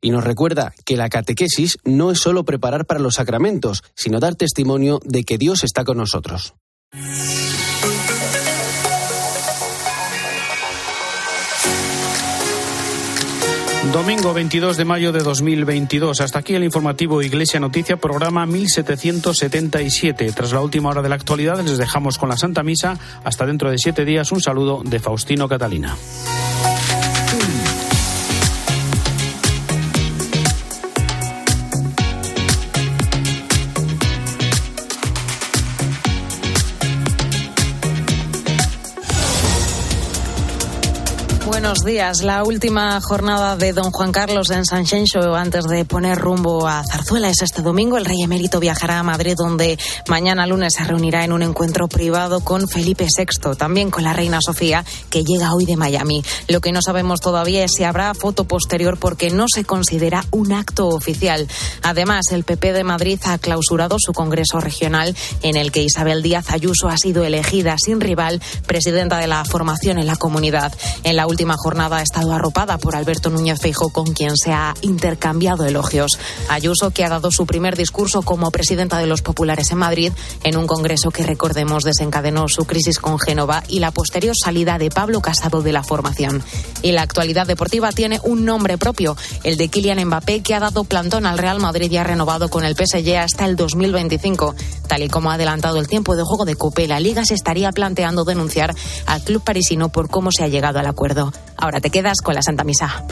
Y 0.00 0.10
nos 0.10 0.22
recuerda 0.22 0.72
que 0.84 0.96
la 0.96 1.08
catequesis 1.08 1.78
no 1.82 2.12
es 2.12 2.20
solo 2.20 2.44
preparar 2.44 2.86
para 2.86 3.00
los 3.00 3.16
sacramentos, 3.16 3.82
sino 3.96 4.20
dar 4.20 4.36
testimonio 4.36 5.00
de 5.04 5.24
que 5.24 5.36
Dios 5.36 5.64
está 5.64 5.82
con 5.82 5.96
nosotros. 5.96 6.54
Domingo 13.92 14.34
22 14.34 14.76
de 14.76 14.84
mayo 14.84 15.10
de 15.12 15.20
2022. 15.20 16.20
Hasta 16.20 16.40
aquí 16.40 16.54
el 16.54 16.64
informativo 16.64 17.22
Iglesia 17.22 17.58
Noticia, 17.60 17.96
programa 17.96 18.44
1777. 18.44 20.32
Tras 20.32 20.52
la 20.52 20.60
última 20.60 20.90
hora 20.90 21.00
de 21.00 21.08
la 21.08 21.14
actualidad, 21.14 21.60
les 21.62 21.78
dejamos 21.78 22.18
con 22.18 22.28
la 22.28 22.36
Santa 22.36 22.62
Misa. 22.62 22.98
Hasta 23.24 23.46
dentro 23.46 23.70
de 23.70 23.78
siete 23.78 24.04
días, 24.04 24.30
un 24.30 24.42
saludo 24.42 24.82
de 24.84 25.00
Faustino 25.00 25.48
Catalina. 25.48 25.96
Buenos 41.72 41.86
días. 41.86 42.22
La 42.22 42.44
última 42.44 43.00
jornada 43.00 43.56
de 43.56 43.72
don 43.72 43.92
Juan 43.92 44.12
Carlos 44.12 44.50
en 44.50 44.66
San 44.66 44.84
antes 45.34 45.64
de 45.64 45.86
poner 45.86 46.18
rumbo 46.18 46.68
a 46.68 46.82
Zarzuela 46.84 47.30
es 47.30 47.40
este 47.40 47.62
domingo. 47.62 47.96
El 47.96 48.04
rey 48.04 48.20
emérito 48.22 48.60
viajará 48.60 48.98
a 48.98 49.02
Madrid 49.02 49.34
donde 49.38 49.78
mañana 50.06 50.46
lunes 50.46 50.74
se 50.74 50.84
reunirá 50.84 51.24
en 51.24 51.32
un 51.32 51.40
encuentro 51.40 51.88
privado 51.88 52.40
con 52.40 52.68
Felipe 52.68 53.06
VI, 53.06 53.56
también 53.56 53.90
con 53.90 54.04
la 54.04 54.12
reina 54.12 54.40
Sofía 54.44 54.84
que 55.08 55.24
llega 55.24 55.54
hoy 55.54 55.64
de 55.64 55.78
Miami. 55.78 56.22
Lo 56.46 56.60
que 56.60 56.72
no 56.72 56.82
sabemos 56.82 57.20
todavía 57.20 57.64
es 57.64 57.72
si 57.74 57.84
habrá 57.84 58.12
foto 58.12 58.44
posterior 58.44 58.98
porque 58.98 59.30
no 59.30 59.46
se 59.48 59.64
considera 59.64 60.26
un 60.30 60.52
acto 60.52 60.88
oficial. 60.88 61.48
Además, 61.82 62.32
el 62.32 62.44
PP 62.44 62.74
de 62.74 62.84
Madrid 62.84 63.18
ha 63.24 63.38
clausurado 63.38 63.96
su 63.98 64.12
congreso 64.12 64.60
regional 64.60 65.16
en 65.40 65.56
el 65.56 65.72
que 65.72 65.82
Isabel 65.82 66.22
Díaz 66.22 66.50
Ayuso 66.50 66.88
ha 66.88 66.98
sido 66.98 67.24
elegida 67.24 67.76
sin 67.78 68.02
rival 68.02 68.42
presidenta 68.66 69.16
de 69.16 69.26
la 69.26 69.42
formación 69.46 69.98
en 69.98 70.06
la 70.06 70.16
comunidad. 70.16 70.74
En 71.02 71.16
la 71.16 71.26
última 71.26 71.56
jornada 71.62 71.98
ha 71.98 72.02
estado 72.02 72.32
arropada 72.32 72.76
por 72.76 72.96
Alberto 72.96 73.30
Núñez 73.30 73.60
Feijo, 73.60 73.90
con 73.90 74.12
quien 74.12 74.36
se 74.36 74.52
ha 74.52 74.74
intercambiado 74.80 75.64
elogios. 75.64 76.18
Ayuso, 76.48 76.90
que 76.90 77.04
ha 77.04 77.08
dado 77.08 77.30
su 77.30 77.46
primer 77.46 77.76
discurso 77.76 78.22
como 78.22 78.50
presidenta 78.50 78.98
de 78.98 79.06
los 79.06 79.22
populares 79.22 79.70
en 79.70 79.78
Madrid, 79.78 80.12
en 80.42 80.56
un 80.56 80.66
congreso 80.66 81.12
que, 81.12 81.22
recordemos, 81.22 81.84
desencadenó 81.84 82.48
su 82.48 82.64
crisis 82.64 82.98
con 82.98 83.20
Génova 83.20 83.62
y 83.68 83.78
la 83.78 83.92
posterior 83.92 84.34
salida 84.36 84.76
de 84.78 84.90
Pablo 84.90 85.20
Casado 85.20 85.62
de 85.62 85.72
la 85.72 85.84
formación. 85.84 86.42
Y 86.82 86.90
la 86.90 87.02
actualidad 87.02 87.46
deportiva 87.46 87.92
tiene 87.92 88.18
un 88.24 88.44
nombre 88.44 88.76
propio, 88.76 89.16
el 89.44 89.56
de 89.56 89.68
Kylian 89.68 90.04
Mbappé, 90.04 90.42
que 90.42 90.56
ha 90.56 90.60
dado 90.60 90.82
plantón 90.82 91.26
al 91.26 91.38
Real 91.38 91.60
Madrid 91.60 91.92
y 91.92 91.96
ha 91.96 92.04
renovado 92.04 92.48
con 92.48 92.64
el 92.64 92.74
PSG 92.74 93.16
hasta 93.18 93.44
el 93.44 93.54
2025. 93.54 94.56
Tal 94.88 95.04
y 95.04 95.08
como 95.08 95.30
ha 95.30 95.34
adelantado 95.34 95.78
el 95.78 95.86
tiempo 95.86 96.16
de 96.16 96.24
juego 96.24 96.44
de 96.44 96.56
Copa, 96.56 96.82
la 96.88 96.98
Liga 96.98 97.24
se 97.24 97.34
estaría 97.34 97.70
planteando 97.70 98.24
denunciar 98.24 98.74
al 99.06 99.22
club 99.22 99.42
parisino 99.44 99.90
por 99.90 100.08
cómo 100.08 100.30
se 100.32 100.42
ha 100.42 100.48
llegado 100.48 100.78
al 100.78 100.86
acuerdo. 100.86 101.32
Ahora 101.56 101.80
te 101.80 101.90
quedas 101.90 102.20
con 102.20 102.34
la 102.34 102.42
Santa 102.42 102.64
Misa. 102.64 103.04